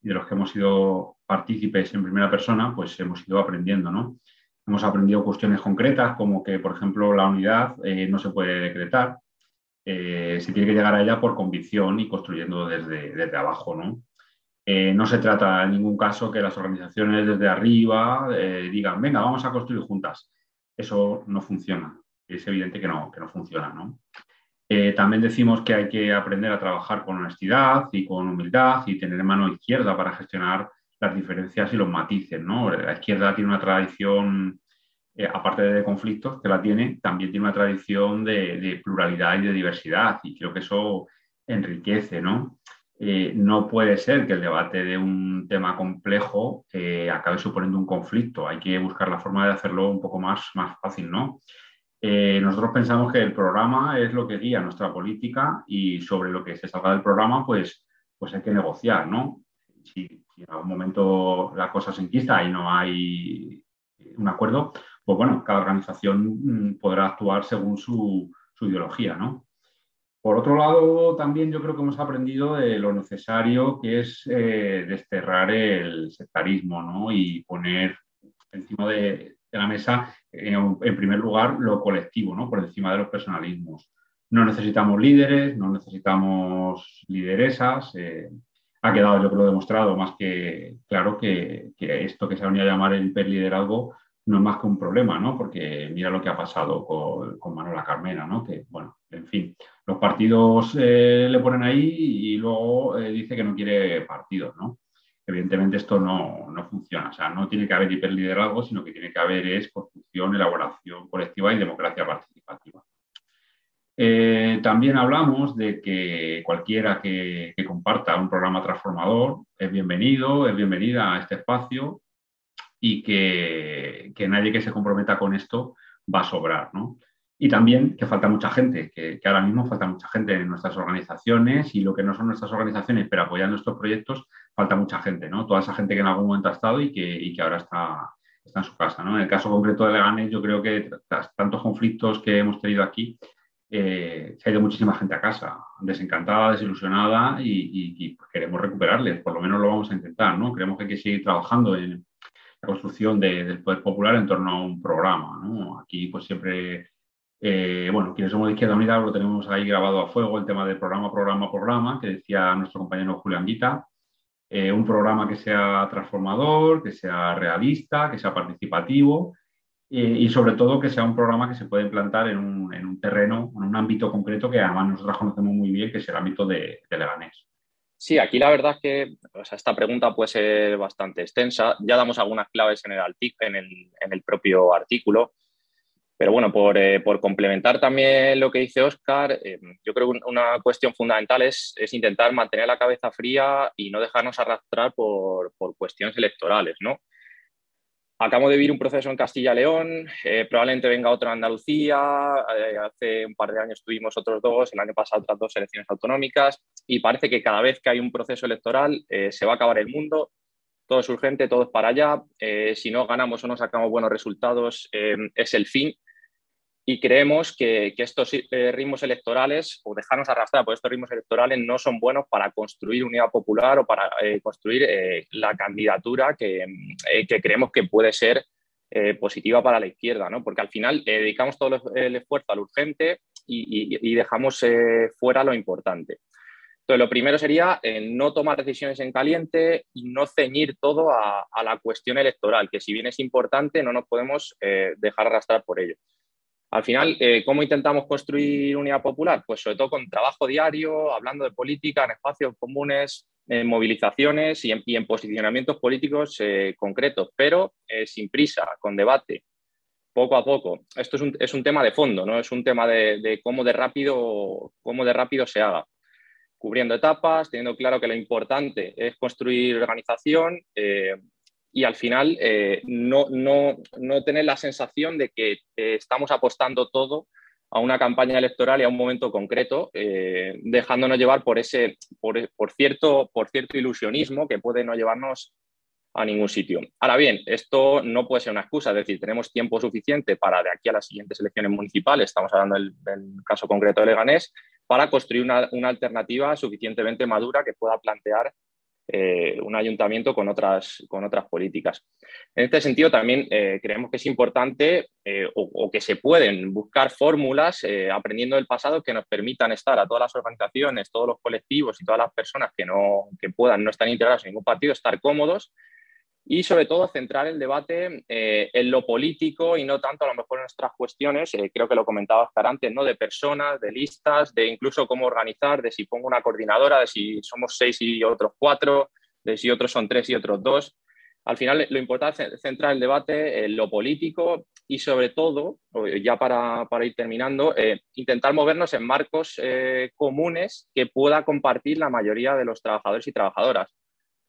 y 0.00 0.08
de 0.08 0.14
los 0.14 0.24
que 0.24 0.34
hemos 0.34 0.52
sido 0.52 1.16
partícipes 1.26 1.92
en 1.92 2.04
primera 2.04 2.30
persona, 2.30 2.72
pues 2.72 3.00
hemos 3.00 3.26
ido 3.26 3.40
aprendiendo, 3.40 3.90
¿no? 3.90 4.16
Hemos 4.64 4.84
aprendido 4.84 5.24
cuestiones 5.24 5.60
concretas 5.60 6.16
como 6.16 6.44
que, 6.44 6.60
por 6.60 6.76
ejemplo, 6.76 7.12
la 7.12 7.26
unidad 7.26 7.74
eh, 7.84 8.06
no 8.06 8.20
se 8.20 8.30
puede 8.30 8.60
decretar, 8.60 9.18
eh, 9.84 10.38
se 10.40 10.52
tiene 10.52 10.68
que 10.68 10.74
llegar 10.74 10.94
a 10.94 11.02
ella 11.02 11.20
por 11.20 11.34
convicción 11.34 11.98
y 11.98 12.08
construyendo 12.08 12.68
desde, 12.68 13.10
desde 13.10 13.36
abajo. 13.36 13.74
¿no? 13.74 14.02
Eh, 14.64 14.92
no 14.94 15.06
se 15.06 15.18
trata 15.18 15.64
en 15.64 15.72
ningún 15.72 15.96
caso 15.96 16.30
que 16.30 16.40
las 16.40 16.56
organizaciones 16.56 17.26
desde 17.26 17.48
arriba 17.48 18.28
digan, 18.70 19.00
venga, 19.00 19.20
vamos 19.20 19.44
a 19.44 19.50
construir 19.50 19.82
juntas. 19.82 20.30
Eso 20.76 21.24
no 21.26 21.40
funciona. 21.40 21.98
Es 22.26 22.46
evidente 22.46 22.80
que 22.80 22.88
no, 22.88 23.10
que 23.10 23.20
no 23.20 23.28
funciona. 23.28 23.72
¿no? 23.72 23.98
también 24.96 25.20
decimos 25.20 25.60
que 25.60 25.74
hay 25.74 25.88
que 25.90 26.14
aprender 26.14 26.50
a 26.50 26.58
trabajar 26.58 27.04
con 27.04 27.18
honestidad 27.18 27.90
y 27.92 28.06
con 28.06 28.26
humildad 28.26 28.84
y 28.86 28.98
tener 28.98 29.22
mano 29.22 29.52
izquierda 29.52 29.94
para 29.94 30.12
gestionar 30.12 30.70
las 31.02 31.16
diferencias 31.16 31.72
y 31.72 31.76
los 31.76 31.88
matices. 31.88 32.40
¿no? 32.40 32.70
La 32.70 32.92
izquierda 32.92 33.34
tiene 33.34 33.50
una 33.50 33.60
tradición, 33.60 34.60
eh, 35.16 35.28
aparte 35.30 35.62
de 35.62 35.84
conflictos, 35.84 36.40
que 36.40 36.48
la 36.48 36.62
tiene, 36.62 37.00
también 37.02 37.32
tiene 37.32 37.44
una 37.44 37.52
tradición 37.52 38.24
de, 38.24 38.80
pluralidad 38.82 39.36
y 39.38 39.46
de 39.46 39.52
diversidad, 39.52 40.20
y 40.22 40.38
creo 40.38 40.52
que 40.52 40.60
eso 40.60 41.08
enriquece. 41.44 42.22
¿no? 42.22 42.58
Eh, 43.04 43.32
no 43.34 43.66
puede 43.66 43.96
ser 43.96 44.28
que 44.28 44.34
el 44.34 44.40
debate 44.40 44.84
de 44.84 44.96
un 44.96 45.48
tema 45.48 45.76
complejo 45.76 46.64
eh, 46.72 47.10
acabe 47.10 47.36
suponiendo 47.36 47.76
un 47.76 47.86
conflicto. 47.86 48.46
Hay 48.46 48.60
que 48.60 48.78
buscar 48.78 49.08
la 49.08 49.18
forma 49.18 49.46
de 49.46 49.54
hacerlo 49.54 49.90
un 49.90 50.00
poco 50.00 50.20
más, 50.20 50.50
más 50.54 50.78
fácil. 50.80 51.10
¿no? 51.10 51.40
nosotros 52.04 52.72
pensamos 52.74 53.12
que 53.12 53.20
el 53.20 53.32
programa 53.32 53.96
es 53.96 54.12
lo 54.12 54.26
que 54.26 54.38
guía 54.38 54.60
nuestra 54.60 54.92
política 54.92 55.62
y 55.68 56.00
sobre 56.00 56.32
lo 56.32 56.42
que 56.42 56.56
se 56.56 56.66
salga 56.66 56.90
del 56.90 57.00
programa, 57.00 57.46
pues, 57.46 57.86
pues 58.18 58.34
hay 58.34 58.42
que 58.42 58.50
negociar, 58.50 59.06
¿no? 59.06 59.42
Si 59.84 60.24
en 60.36 60.46
algún 60.48 60.68
momento 60.68 61.52
la 61.56 61.70
cosa 61.70 61.92
se 61.92 62.02
enquista 62.02 62.42
y 62.42 62.50
no 62.50 62.68
hay 62.68 63.64
un 64.16 64.28
acuerdo, 64.28 64.72
pues 65.04 65.16
bueno, 65.16 65.42
cada 65.44 65.60
organización 65.60 66.38
mm, 66.42 66.78
podrá 66.78 67.06
actuar 67.06 67.44
según 67.44 67.76
su, 67.76 68.30
ideología, 68.60 69.16
¿no? 69.16 69.44
Por 70.22 70.38
otro 70.38 70.56
lado, 70.56 71.16
también 71.16 71.50
yo 71.50 71.60
creo 71.60 71.74
que 71.74 71.82
hemos 71.82 71.98
aprendido 71.98 72.54
de 72.54 72.78
lo 72.78 72.92
necesario 72.92 73.80
que 73.80 74.00
es 74.00 74.22
eh, 74.30 74.86
desterrar 74.88 75.50
el 75.50 76.12
sectarismo 76.12 76.80
¿no? 76.80 77.10
y 77.10 77.42
poner 77.42 77.98
encima 78.52 78.88
de, 78.88 79.34
la 79.50 79.66
mesa, 79.66 80.14
en, 80.30 80.78
primer 80.96 81.18
lugar, 81.18 81.56
lo 81.58 81.80
colectivo, 81.80 82.34
¿no? 82.34 82.48
por 82.48 82.60
encima 82.60 82.92
de 82.92 82.98
los 82.98 83.08
personalismos. 83.08 83.90
No 84.30 84.44
necesitamos 84.44 85.00
líderes, 85.00 85.58
no 85.58 85.70
necesitamos 85.70 87.04
lideresas. 87.08 87.92
Eh, 87.96 88.30
ha 88.80 88.92
quedado, 88.92 89.22
yo 89.22 89.30
creo, 89.30 89.46
demostrado 89.46 89.96
más 89.96 90.14
que 90.16 90.76
claro 90.88 91.18
que, 91.18 91.72
esto 91.78 92.28
que 92.28 92.36
se 92.36 92.44
ha 92.44 92.46
venido 92.46 92.64
a 92.64 92.68
llamar 92.68 92.94
el 92.94 93.06
hiperliderazgo 93.06 93.94
no 94.26 94.36
es 94.36 94.42
más 94.42 94.58
que 94.58 94.66
un 94.66 94.78
problema, 94.78 95.18
¿no? 95.18 95.36
Porque 95.36 95.90
mira 95.92 96.10
lo 96.10 96.20
que 96.20 96.28
ha 96.28 96.36
pasado 96.36 96.86
con, 96.86 97.54
Manuela 97.54 97.84
Carmena, 97.84 98.26
¿no? 98.26 98.44
Que, 98.44 98.64
bueno, 98.68 98.98
en 99.10 99.26
fin, 99.26 99.56
los 99.86 99.98
partidos 99.98 100.76
eh, 100.78 101.26
le 101.28 101.38
ponen 101.40 101.62
ahí 101.62 101.80
y 101.80 102.36
luego 102.36 102.98
eh, 102.98 103.10
dice 103.10 103.34
que 103.34 103.44
no 103.44 103.54
quiere 103.54 104.02
partidos, 104.02 104.56
¿no? 104.56 104.78
Evidentemente 105.26 105.76
esto 105.76 106.00
no, 106.00 106.50
no, 106.50 106.68
funciona, 106.68 107.10
o 107.10 107.12
sea, 107.12 107.28
no 107.30 107.48
tiene 107.48 107.66
que 107.66 107.74
haber 107.74 107.92
hiperliderazgo, 107.92 108.62
sino 108.62 108.82
que 108.82 108.92
tiene 108.92 109.12
que 109.12 109.18
haber 109.18 109.46
es 109.46 109.70
construcción, 109.72 110.34
elaboración 110.34 111.08
colectiva 111.08 111.52
y 111.52 111.58
democracia 111.58 112.06
participativa. 112.06 112.82
Eh, 113.96 114.60
también 114.62 114.96
hablamos 114.96 115.56
de 115.56 115.80
que 115.80 116.42
cualquiera 116.44 117.00
que, 117.00 117.54
comparta 117.66 118.16
un 118.16 118.28
programa 118.28 118.62
transformador 118.62 119.44
es 119.56 119.70
bienvenido, 119.70 120.48
es 120.48 120.56
bienvenida 120.56 121.14
a 121.14 121.20
este 121.20 121.36
espacio 121.36 122.00
y 122.84 123.00
que, 123.04 124.12
nadie 124.28 124.50
que 124.50 124.60
se 124.60 124.72
comprometa 124.72 125.16
con 125.16 125.34
esto 125.34 125.76
va 126.12 126.20
a 126.20 126.24
sobrar. 126.24 126.70
Y 127.38 127.48
también 127.48 127.96
que 127.96 128.06
falta 128.06 128.26
mucha 128.28 128.50
gente, 128.50 128.90
que, 128.90 129.20
ahora 129.24 129.40
mismo 129.40 129.64
falta 129.66 129.86
mucha 129.86 130.08
gente 130.08 130.34
en 130.34 130.48
nuestras 130.48 130.76
organizaciones 130.76 131.72
y 131.76 131.82
lo 131.82 131.94
que 131.94 132.02
no 132.02 132.12
son 132.12 132.26
nuestras 132.26 132.50
organizaciones, 132.50 133.06
pero 133.08 133.22
apoyando 133.22 133.54
estos 133.54 133.78
proyectos, 133.78 134.28
falta 134.52 134.74
mucha 134.74 135.00
gente, 135.00 135.30
¿no? 135.30 135.46
Toda 135.46 135.60
esa 135.60 135.74
gente 135.74 135.94
que 135.94 136.00
en 136.00 136.08
algún 136.08 136.26
momento 136.26 136.48
ha 136.48 136.52
estado 136.52 136.80
y 136.80 136.92
que, 136.92 137.32
que 137.34 137.40
ahora 137.40 137.58
está, 137.58 138.10
está 138.44 138.60
en 138.60 138.64
su 138.64 138.76
casa. 138.76 139.04
¿no? 139.04 139.14
En 139.14 139.22
el 139.22 139.28
caso 139.28 139.48
concreto 139.48 139.86
de 139.86 139.92
Leganés, 139.92 140.30
yo 140.30 140.42
creo 140.42 140.60
que 140.60 140.90
tras 141.06 141.32
tantos 141.36 141.62
conflictos 141.62 142.20
que 142.20 142.38
hemos 142.38 142.60
tenido 142.60 142.82
aquí, 142.82 143.16
se 143.70 144.42
ha 144.44 144.50
ido 144.50 144.60
muchísima 144.60 144.94
gente 144.94 145.14
a 145.14 145.20
casa, 145.20 145.56
desencantada, 145.80 146.52
desilusionada 146.52 147.38
y, 147.40 148.18
queremos 148.30 148.60
recuperarles, 148.60 149.22
por 149.22 149.34
lo 149.34 149.40
menos 149.40 149.60
lo 149.60 149.68
vamos 149.68 149.90
a 149.90 149.94
intentar, 149.94 150.36
¿no? 150.36 150.52
Creemos 150.52 150.76
que 150.76 150.82
hay 150.82 150.88
que 150.90 150.96
seguir 150.96 151.22
trabajando 151.22 151.74
en 151.76 152.04
construcción 152.66 153.18
del 153.20 153.62
poder 153.62 153.82
popular 153.82 154.14
en 154.16 154.26
torno 154.26 154.50
a 154.50 154.62
un 154.62 154.80
programa. 154.80 155.40
Aquí 155.82 156.08
pues 156.08 156.24
siempre 156.24 156.92
eh, 157.44 157.90
bueno, 157.92 158.14
quienes 158.14 158.30
somos 158.30 158.46
de 158.46 158.52
Izquierda 158.52 158.76
Unida 158.76 158.98
lo 158.98 159.12
tenemos 159.12 159.48
ahí 159.48 159.66
grabado 159.66 160.00
a 160.00 160.08
fuego, 160.08 160.38
el 160.38 160.46
tema 160.46 160.64
del 160.64 160.78
programa, 160.78 161.12
programa, 161.12 161.50
programa, 161.50 161.98
que 162.00 162.06
decía 162.06 162.54
nuestro 162.54 162.82
compañero 162.82 163.18
Julián 163.18 163.44
Guita. 163.44 163.84
Eh, 164.48 164.70
un 164.70 164.86
programa 164.86 165.26
que 165.26 165.34
sea 165.34 165.88
transformador, 165.90 166.84
que 166.84 166.92
sea 166.92 167.34
realista, 167.34 168.10
que 168.10 168.18
sea 168.18 168.32
participativo 168.32 169.34
eh, 169.90 170.16
y 170.20 170.28
sobre 170.28 170.52
todo 170.52 170.78
que 170.78 170.88
sea 170.90 171.02
un 171.02 171.16
programa 171.16 171.48
que 171.48 171.56
se 171.56 171.64
pueda 171.64 171.82
implantar 171.82 172.28
en 172.28 172.38
un, 172.38 173.00
terreno, 173.00 173.50
en 173.56 173.62
un 173.62 173.74
ámbito 173.74 174.12
concreto 174.12 174.48
que 174.48 174.60
además 174.60 174.90
nosotros 174.90 175.18
conocemos 175.18 175.52
muy 175.52 175.72
bien, 175.72 175.90
que 175.90 175.98
es 175.98 176.08
el 176.08 176.16
ámbito 176.16 176.46
de, 176.46 176.80
Leganés. 176.90 177.44
Sí, 178.04 178.18
aquí 178.18 178.40
la 178.40 178.50
verdad 178.50 178.72
es 178.72 178.80
que 178.80 179.14
esta 179.52 179.76
pregunta 179.76 180.12
puede 180.12 180.26
ser 180.26 180.76
bastante 180.76 181.22
extensa. 181.22 181.76
Ya 181.78 181.96
damos 181.96 182.18
algunas 182.18 182.48
claves 182.48 182.82
en 182.84 183.54
el, 183.54 184.22
propio 184.24 184.74
artículo. 184.74 185.34
Pero 186.16 186.32
bueno, 186.32 186.52
eh, 186.74 186.98
por, 186.98 187.20
complementar 187.20 187.78
también 187.78 188.40
lo 188.40 188.50
que 188.50 188.58
dice 188.58 188.82
Oscar, 188.82 189.38
eh, 189.44 189.60
yo 189.84 189.94
creo 189.94 190.10
que 190.10 190.18
una 190.26 190.58
cuestión 190.60 190.92
fundamental 190.94 191.42
es, 191.42 191.76
intentar 191.92 192.32
mantener 192.32 192.66
la 192.66 192.76
cabeza 192.76 193.12
fría 193.12 193.70
y 193.76 193.90
no 193.90 194.00
dejarnos 194.00 194.36
arrastrar 194.40 194.92
por, 194.94 195.52
cuestiones 195.78 196.18
electorales. 196.18 196.74
¿no? 196.80 196.98
Acabo 198.24 198.48
de 198.48 198.54
vivir 198.54 198.70
un 198.70 198.78
proceso 198.78 199.10
en 199.10 199.16
Castilla-León, 199.16 200.06
eh, 200.22 200.46
probablemente 200.48 200.88
venga 200.88 201.10
otro 201.10 201.28
en 201.28 201.32
Andalucía, 201.32 202.34
hace 202.84 203.26
un 203.26 203.34
par 203.34 203.52
de 203.52 203.60
años 203.60 203.82
tuvimos 203.84 204.16
otros 204.16 204.40
dos, 204.40 204.72
el 204.72 204.78
año 204.78 204.94
pasado 204.94 205.22
otras 205.22 205.40
dos 205.40 205.56
elecciones 205.56 205.90
autonómicas 205.90 206.62
y 206.86 207.00
parece 207.00 207.28
que 207.28 207.42
cada 207.42 207.60
vez 207.60 207.80
que 207.80 207.90
hay 207.90 207.98
un 207.98 208.12
proceso 208.12 208.46
electoral 208.46 209.04
se 209.08 209.44
va 209.44 209.52
a 209.52 209.54
acabar 209.56 209.78
el 209.78 209.88
mundo 209.88 210.30
todo 210.86 211.00
es 211.00 211.08
urgente, 211.08 211.48
todo 211.48 211.64
es 211.64 211.68
para 211.70 211.88
allá. 211.88 212.22
si 212.74 212.92
no 212.92 213.06
ganamos 213.08 213.42
o 213.42 213.48
no 213.48 213.56
sacamos 213.56 213.90
buenos 213.90 214.10
resultados, 214.10 214.88
es 214.92 215.54
el 215.54 215.66
fin 215.66 215.92
y 216.84 217.00
creemos 217.00 217.54
que, 217.56 217.94
estos 217.96 218.34
eh, 218.34 218.72
ritmos 218.72 219.02
electorales 219.02 219.80
o 219.84 219.94
dejarnos 219.94 220.28
arrastrar 220.28 220.64
por 220.64 220.74
estos 220.74 220.90
ritmos 220.90 221.12
electorales 221.12 221.58
no 221.58 221.78
son 221.78 222.00
buenos 222.00 222.24
para 222.28 222.50
construir 222.50 223.04
unidad 223.04 223.30
popular 223.30 223.78
o 223.78 223.86
para 223.86 224.10
eh, 224.20 224.40
construir 224.40 224.82
eh, 224.82 225.26
la 225.30 225.54
candidatura 225.54 226.34
que, 226.36 226.64
creemos 227.40 227.70
que 227.70 227.84
puede 227.84 228.12
ser 228.12 228.44
positiva 229.18 229.62
para 229.62 229.80
la 229.80 229.86
izquierda, 229.86 230.28
¿no? 230.28 230.44
porque 230.44 230.60
al 230.60 230.68
final 230.68 231.02
dedicamos 231.02 231.56
todo 231.56 231.80
el 231.94 232.14
esfuerzo 232.14 232.52
al 232.52 232.58
urgente 232.58 233.20
y, 233.46 234.14
dejamos 234.14 234.62
fuera 235.18 235.42
lo 235.42 235.54
importante. 235.54 236.18
Entonces, 236.80 236.98
lo 236.98 237.08
primero 237.08 237.38
sería 237.38 237.80
no 238.02 238.34
tomar 238.34 238.58
decisiones 238.58 239.00
en 239.00 239.10
caliente 239.10 239.86
y 239.94 240.10
no 240.10 240.26
ceñir 240.26 240.76
todo 240.78 241.10
a, 241.10 241.46
a, 241.50 241.62
la 241.62 241.78
cuestión 241.78 242.18
electoral, 242.18 242.68
que 242.70 242.80
si 242.80 242.92
bien 242.92 243.06
es 243.06 243.18
importante, 243.18 243.82
no 243.82 243.94
nos 243.94 244.06
podemos 244.06 244.54
dejar 244.98 245.26
arrastrar 245.26 245.64
por 245.64 245.80
ello. 245.80 245.94
Al 246.72 246.84
final, 246.84 247.18
eh, 247.20 247.44
¿cómo 247.44 247.62
intentamos 247.62 248.06
construir 248.06 248.74
unidad 248.78 249.02
popular? 249.02 249.44
Pues 249.46 249.60
sobre 249.60 249.76
todo 249.76 249.90
con 249.90 250.08
trabajo 250.08 250.46
diario, 250.46 251.12
hablando 251.12 251.44
de 251.44 251.50
política, 251.50 252.04
en 252.04 252.12
espacios 252.12 252.54
comunes, 252.58 253.28
en 253.46 253.66
movilizaciones 253.66 254.64
y 254.64 254.72
en, 254.72 255.06
posicionamientos 255.06 255.78
políticos 255.78 256.34
eh, 256.40 256.74
concretos, 256.78 257.28
pero 257.36 257.74
eh, 257.86 258.06
sin 258.06 258.30
prisa, 258.30 258.66
con 258.80 258.96
debate, 258.96 259.44
poco 260.14 260.34
a 260.34 260.42
poco. 260.42 260.86
Esto 260.96 261.18
es 261.38 261.52
un, 261.52 261.62
tema 261.62 261.84
de 261.84 261.92
fondo, 261.92 262.24
no 262.24 262.38
es 262.38 262.50
un 262.50 262.64
tema 262.64 262.86
de, 262.86 263.38
cómo, 263.44 263.64
de 263.64 263.74
rápido, 263.74 264.72
cómo 264.80 265.04
de 265.04 265.12
rápido 265.12 265.46
se 265.46 265.60
haga 265.60 265.84
cubriendo 266.56 266.94
etapas, 266.94 267.50
teniendo 267.50 267.76
claro 267.76 268.00
que 268.00 268.06
lo 268.06 268.14
importante 268.14 268.94
es 268.96 269.16
construir 269.16 269.76
organización, 269.76 270.60
y 271.72 271.84
al 271.84 271.94
final 271.94 272.36
eh, 272.40 272.82
no, 272.84 273.26
no, 273.30 273.78
no, 273.98 274.24
tener 274.24 274.44
la 274.44 274.56
sensación 274.56 275.16
de 275.16 275.30
que 275.30 275.52
eh, 275.52 275.94
estamos 275.94 276.30
apostando 276.30 276.88
todo 276.90 277.26
a 277.70 277.80
una 277.80 277.98
campaña 277.98 278.38
electoral 278.38 278.80
y 278.80 278.84
a 278.84 278.88
un 278.88 278.96
momento 278.98 279.32
concreto, 279.32 279.90
eh, 279.94 280.60
dejándonos 280.62 281.16
llevar 281.16 281.42
por 281.42 281.58
ese, 281.58 281.96
por, 282.20 282.50
por, 282.54 282.70
cierto, 282.72 283.30
por 283.32 283.48
cierto 283.48 283.78
ilusionismo 283.78 284.46
que 284.46 284.58
puede 284.58 284.84
no 284.84 284.94
llevarnos 284.94 285.54
a 286.14 286.26
ningún 286.26 286.50
sitio. 286.50 286.80
Ahora 287.00 287.16
bien, 287.16 287.40
esto 287.46 288.02
no 288.02 288.28
puede 288.28 288.42
ser 288.42 288.50
una 288.50 288.60
excusa, 288.60 288.90
es 288.90 288.96
decir, 288.96 289.18
tenemos 289.18 289.50
tiempo 289.50 289.80
suficiente 289.80 290.36
para 290.36 290.62
de 290.62 290.68
aquí 290.68 290.90
a 290.90 290.92
las 290.92 291.06
siguientes 291.06 291.40
elecciones 291.40 291.70
municipales, 291.70 292.26
estamos 292.26 292.52
hablando 292.52 292.74
del, 292.74 293.32
caso 293.46 293.66
concreto 293.66 294.02
de 294.02 294.08
Leganés, 294.08 294.52
para 294.86 295.08
construir 295.08 295.42
una, 295.42 295.70
una 295.72 295.88
alternativa 295.88 296.54
suficientemente 296.54 297.26
madura 297.26 297.64
que 297.64 297.72
pueda 297.72 297.96
plantear 297.98 298.52
eh, 299.08 299.58
un 299.60 299.74
ayuntamiento 299.74 300.34
con 300.34 300.48
otras, 300.48 301.04
con 301.08 301.24
otras 301.24 301.46
políticas. 301.48 302.04
En 302.54 302.64
este 302.64 302.80
sentido, 302.80 303.10
también 303.10 303.46
eh, 303.50 303.80
creemos 303.82 304.10
que 304.10 304.16
es 304.16 304.26
importante 304.26 305.08
eh, 305.24 305.48
o, 305.54 305.90
que 305.90 306.00
se 306.00 306.16
pueden 306.16 306.72
buscar 306.72 307.10
fórmulas 307.10 307.84
aprendiendo 308.12 308.56
del 308.56 308.66
pasado 308.66 309.02
que 309.02 309.12
nos 309.12 309.26
permitan 309.26 309.72
estar 309.72 309.98
a 309.98 310.06
todas 310.06 310.22
las 310.22 310.34
organizaciones, 310.36 311.10
todos 311.10 311.28
los 311.28 311.40
colectivos 311.40 312.00
y 312.00 312.04
todas 312.04 312.18
las 312.18 312.32
personas 312.32 312.70
que, 312.76 312.86
no, 312.86 313.28
que 313.40 313.50
puedan 313.50 313.84
no 313.84 313.90
estar 313.90 314.08
integrados 314.08 314.44
en 314.44 314.50
ningún 314.50 314.64
partido, 314.64 314.92
estar 314.92 315.20
cómodos 315.20 315.72
y 316.44 316.62
sobre 316.64 316.86
todo 316.86 317.08
centrar 317.08 317.46
el 317.46 317.58
debate 317.58 318.24
eh, 318.28 318.68
en 318.72 318.90
lo 318.90 319.06
político 319.06 319.76
y 319.76 319.84
no 319.84 320.00
tanto 320.00 320.24
a 320.24 320.28
lo 320.28 320.34
mejor 320.34 320.58
en 320.58 320.62
nuestras 320.62 320.92
cuestiones, 320.96 321.54
eh, 321.54 321.70
creo 321.72 321.88
que 321.88 321.94
lo 321.94 322.04
comentaba 322.04 322.44
Oscar 322.44 322.66
antes, 322.66 322.92
¿no? 322.92 323.04
de 323.04 323.14
personas, 323.14 323.80
de 323.80 323.92
listas, 323.92 324.52
de 324.54 324.66
incluso 324.66 325.06
cómo 325.06 325.26
organizar, 325.26 325.80
de 325.82 325.92
si 325.92 326.04
pongo 326.04 326.26
una 326.26 326.42
coordinadora, 326.42 327.00
de 327.00 327.06
si 327.06 327.40
somos 327.42 327.76
seis 327.76 327.98
y 328.00 328.22
otros 328.24 328.52
cuatro, 328.58 329.10
de 329.44 329.56
si 329.56 329.70
otros 329.70 329.92
son 329.92 330.08
tres 330.08 330.28
y 330.30 330.34
otros 330.34 330.62
dos. 330.62 330.96
Al 331.44 331.56
final 331.56 331.86
lo 331.90 331.98
importante 331.98 332.44
es 332.44 332.60
centrar 332.60 332.92
el 332.92 333.00
debate 333.00 333.64
en 333.64 333.76
lo 333.76 333.90
político 333.90 334.66
y 334.86 334.98
sobre 334.98 335.30
todo, 335.30 335.78
ya 336.22 336.36
para, 336.36 336.86
para 336.88 337.04
ir 337.04 337.14
terminando, 337.14 337.74
eh, 337.76 338.00
intentar 338.14 338.52
movernos 338.52 338.94
en 338.94 339.04
marcos 339.04 339.60
comunes 340.14 340.88
que 340.94 341.06
pueda 341.06 341.44
compartir 341.44 341.98
la 341.98 342.10
mayoría 342.10 342.54
de 342.54 342.64
los 342.64 342.80
trabajadores 342.80 343.26
y 343.26 343.32
trabajadoras 343.32 343.92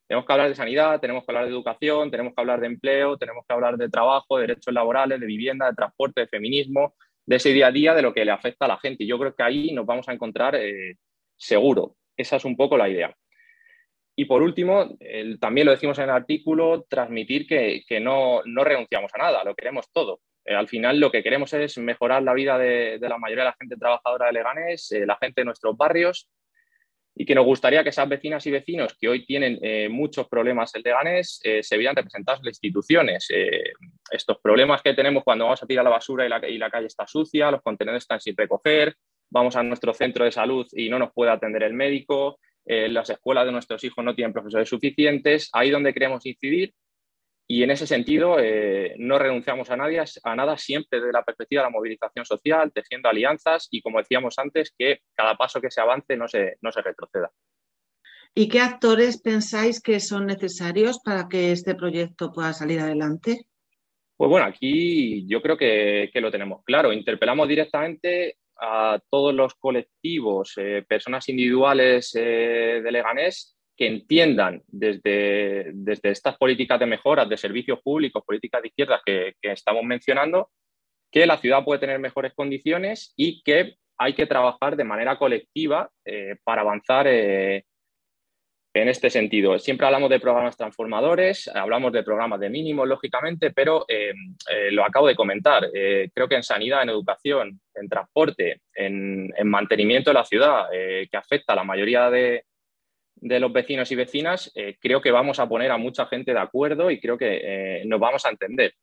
tenemos 0.06 0.26
que 0.26 0.32
hablar 0.32 0.48
de 0.48 0.54
sanidad, 0.54 1.00
tenemos 1.00 1.24
que 1.24 1.32
hablar 1.32 1.44
de 1.44 1.50
educación, 1.50 2.10
tenemos 2.10 2.34
que 2.34 2.40
hablar 2.40 2.60
de 2.60 2.66
empleo, 2.66 3.16
tenemos 3.16 3.44
que 3.46 3.54
hablar 3.54 3.76
de 3.76 3.88
trabajo, 3.88 4.36
de 4.36 4.46
derechos 4.48 4.74
laborales, 4.74 5.18
de 5.18 5.26
vivienda, 5.26 5.66
de 5.66 5.74
transporte, 5.74 6.22
de 6.22 6.28
feminismo, 6.28 6.94
de 7.26 7.36
ese 7.36 7.50
día 7.50 7.68
a 7.68 7.72
día, 7.72 7.94
de 7.94 8.02
lo 8.02 8.12
que 8.12 8.24
le 8.24 8.30
afecta 8.30 8.66
a 8.66 8.68
la 8.68 8.78
gente. 8.78 9.04
Y 9.04 9.06
yo 9.06 9.18
creo 9.18 9.34
que 9.34 9.42
ahí 9.42 9.72
nos 9.72 9.86
vamos 9.86 10.08
a 10.08 10.12
encontrar 10.12 10.54
eh, 10.56 10.98
seguro. 11.36 11.96
Esa 12.16 12.36
es 12.36 12.44
un 12.44 12.56
poco 12.56 12.76
la 12.76 12.88
idea. 12.88 13.14
Y 14.16 14.26
por 14.26 14.42
último, 14.42 14.96
también 15.40 15.66
lo 15.66 15.72
decimos 15.72 15.98
en 15.98 16.04
el 16.04 16.10
artículo, 16.10 16.84
transmitir 16.88 17.46
que, 17.46 18.00
no, 18.00 18.42
renunciamos 18.44 19.10
a 19.14 19.18
nada, 19.18 19.42
lo 19.42 19.54
queremos 19.54 19.90
todo. 19.92 20.20
Eh, 20.44 20.54
al 20.54 20.68
final 20.68 21.00
lo 21.00 21.10
que 21.10 21.22
queremos 21.22 21.52
es 21.54 21.78
mejorar 21.78 22.22
la 22.22 22.34
vida 22.34 22.56
de, 22.58 22.98
la 23.00 23.18
mayoría 23.18 23.44
de 23.44 23.50
la 23.50 23.56
gente 23.58 23.76
trabajadora 23.76 24.26
de 24.26 24.34
Leganés, 24.34 24.92
eh, 24.92 25.06
la 25.06 25.16
gente 25.16 25.40
de 25.40 25.46
nuestros 25.46 25.76
barrios, 25.76 26.28
y 27.16 27.24
que 27.24 27.34
nos 27.34 27.44
gustaría 27.44 27.82
que 27.84 27.90
esas 27.90 28.08
vecinas 28.08 28.44
y 28.46 28.50
vecinos 28.50 28.96
que 28.98 29.08
hoy 29.08 29.24
tienen 29.24 29.58
eh, 29.62 29.88
muchos 29.88 30.28
problemas 30.28 30.74
en 30.74 30.82
Leganés 30.82 31.40
eh, 31.44 31.62
se 31.62 31.76
vean 31.76 31.94
representados 31.94 32.40
en 32.40 32.46
las 32.46 32.56
instituciones. 32.56 33.26
Eh, 33.30 33.72
estos 34.10 34.38
problemas 34.42 34.82
que 34.82 34.94
tenemos 34.94 35.22
cuando 35.22 35.44
vamos 35.44 35.62
a 35.62 35.66
tirar 35.66 35.84
la 35.84 35.90
basura 35.90 36.26
y 36.26 36.28
la, 36.28 36.48
y 36.48 36.58
la, 36.58 36.70
calle 36.70 36.88
está 36.88 37.06
sucia, 37.06 37.50
los 37.50 37.62
contenedores 37.62 38.02
están 38.02 38.20
sin 38.20 38.36
recoger, 38.36 38.96
vamos 39.30 39.54
a 39.54 39.62
nuestro 39.62 39.94
centro 39.94 40.24
de 40.24 40.32
salud 40.32 40.66
y 40.72 40.88
no 40.88 40.98
nos 40.98 41.12
puede 41.12 41.30
atender 41.30 41.62
el 41.62 41.74
médico, 41.74 42.38
las 42.66 43.10
escuelas 43.10 43.44
de 43.44 43.52
nuestros 43.52 43.84
hijos 43.84 44.02
no 44.02 44.14
tienen 44.14 44.32
profesores 44.32 44.70
suficientes, 44.70 45.50
ahí 45.52 45.68
donde 45.68 45.92
queremos 45.92 46.24
incidir 46.24 46.72
y 47.46 47.62
en 47.62 47.70
ese 47.70 47.86
sentido, 47.86 48.38
eh, 48.38 48.94
no 48.98 49.18
renunciamos 49.18 49.70
a, 49.70 49.76
nadie, 49.76 50.02
a 50.22 50.34
nada 50.34 50.56
siempre 50.56 50.98
desde 50.98 51.12
la 51.12 51.24
perspectiva 51.24 51.62
de 51.62 51.66
la 51.66 51.70
movilización 51.70 52.24
social, 52.24 52.72
tejiendo 52.72 53.08
alianzas 53.08 53.68
y, 53.70 53.82
como 53.82 53.98
decíamos 53.98 54.38
antes, 54.38 54.74
que 54.76 55.00
cada 55.14 55.36
paso 55.36 55.60
que 55.60 55.70
se 55.70 55.80
avance 55.80 56.16
no 56.16 56.26
se, 56.26 56.56
no 56.62 56.72
se 56.72 56.80
retroceda. 56.80 57.30
¿Y 58.34 58.48
qué 58.48 58.60
actores 58.60 59.20
pensáis 59.20 59.80
que 59.80 60.00
son 60.00 60.26
necesarios 60.26 61.00
para 61.04 61.28
que 61.28 61.52
este 61.52 61.74
proyecto 61.74 62.32
pueda 62.32 62.52
salir 62.52 62.80
adelante? 62.80 63.46
Pues 64.16 64.30
bueno, 64.30 64.46
aquí 64.46 65.26
yo 65.28 65.42
creo 65.42 65.56
que, 65.56 66.10
lo 66.14 66.30
tenemos 66.30 66.64
claro. 66.64 66.92
Interpelamos 66.92 67.46
directamente 67.46 68.38
a 68.58 68.98
todos 69.10 69.34
los 69.34 69.54
colectivos, 69.54 70.54
eh, 70.56 70.84
personas 70.88 71.28
individuales 71.28 72.14
eh, 72.14 72.80
de 72.82 72.92
Leganés 72.92 73.54
que 73.76 73.86
entiendan 73.86 74.62
desde, 74.68 75.72
desde 75.74 76.10
estas 76.10 76.36
políticas 76.36 76.78
de 76.78 76.86
mejoras 76.86 77.28
de 77.28 77.36
servicios 77.36 77.80
públicos, 77.82 78.22
políticas 78.24 78.62
de 78.62 78.68
izquierdas 78.68 79.00
que, 79.04 79.34
estamos 79.42 79.84
mencionando, 79.84 80.50
que 81.10 81.26
la 81.26 81.38
ciudad 81.38 81.64
puede 81.64 81.80
tener 81.80 81.98
mejores 81.98 82.32
condiciones 82.34 83.12
y 83.16 83.42
que 83.42 83.76
hay 83.98 84.14
que 84.14 84.26
trabajar 84.26 84.76
de 84.76 84.84
manera 84.84 85.16
colectiva 85.18 85.88
eh, 86.04 86.36
para 86.42 86.62
avanzar 86.62 87.06
eh, 87.08 87.64
en 88.74 88.88
este 88.88 89.08
sentido. 89.10 89.56
Siempre 89.58 89.86
hablamos 89.86 90.10
de 90.10 90.18
programas 90.18 90.56
transformadores, 90.56 91.48
hablamos 91.48 91.92
de 91.92 92.02
programas 92.02 92.40
de 92.40 92.50
mínimo, 92.50 92.84
lógicamente, 92.84 93.52
pero 93.52 93.84
eh, 93.88 94.12
lo 94.72 94.84
acabo 94.84 95.06
de 95.06 95.14
comentar. 95.14 95.70
Creo 95.70 96.28
que 96.28 96.34
en 96.34 96.42
sanidad, 96.42 96.82
en 96.82 96.88
educación, 96.88 97.60
en 97.72 97.88
transporte, 97.88 98.62
en, 98.74 99.32
mantenimiento 99.44 100.10
de 100.10 100.14
la 100.14 100.24
ciudad, 100.24 100.68
que 100.70 101.16
afecta 101.16 101.52
a 101.52 101.56
la 101.56 101.62
mayoría 101.62 102.10
de, 102.10 102.44
de 103.24 103.40
los 103.40 103.52
vecinos 103.52 103.90
y 103.90 103.96
vecinas, 103.96 104.52
creo 104.80 105.00
que 105.00 105.10
vamos 105.10 105.38
a 105.38 105.48
poner 105.48 105.70
a 105.70 105.78
mucha 105.78 106.06
gente 106.06 106.32
de 106.32 106.38
acuerdo 106.38 106.90
y 106.90 107.00
creo 107.00 107.16
que 107.16 107.82
nos 107.86 107.98
vamos 107.98 108.24
a 108.26 108.30
entender. 108.30 108.74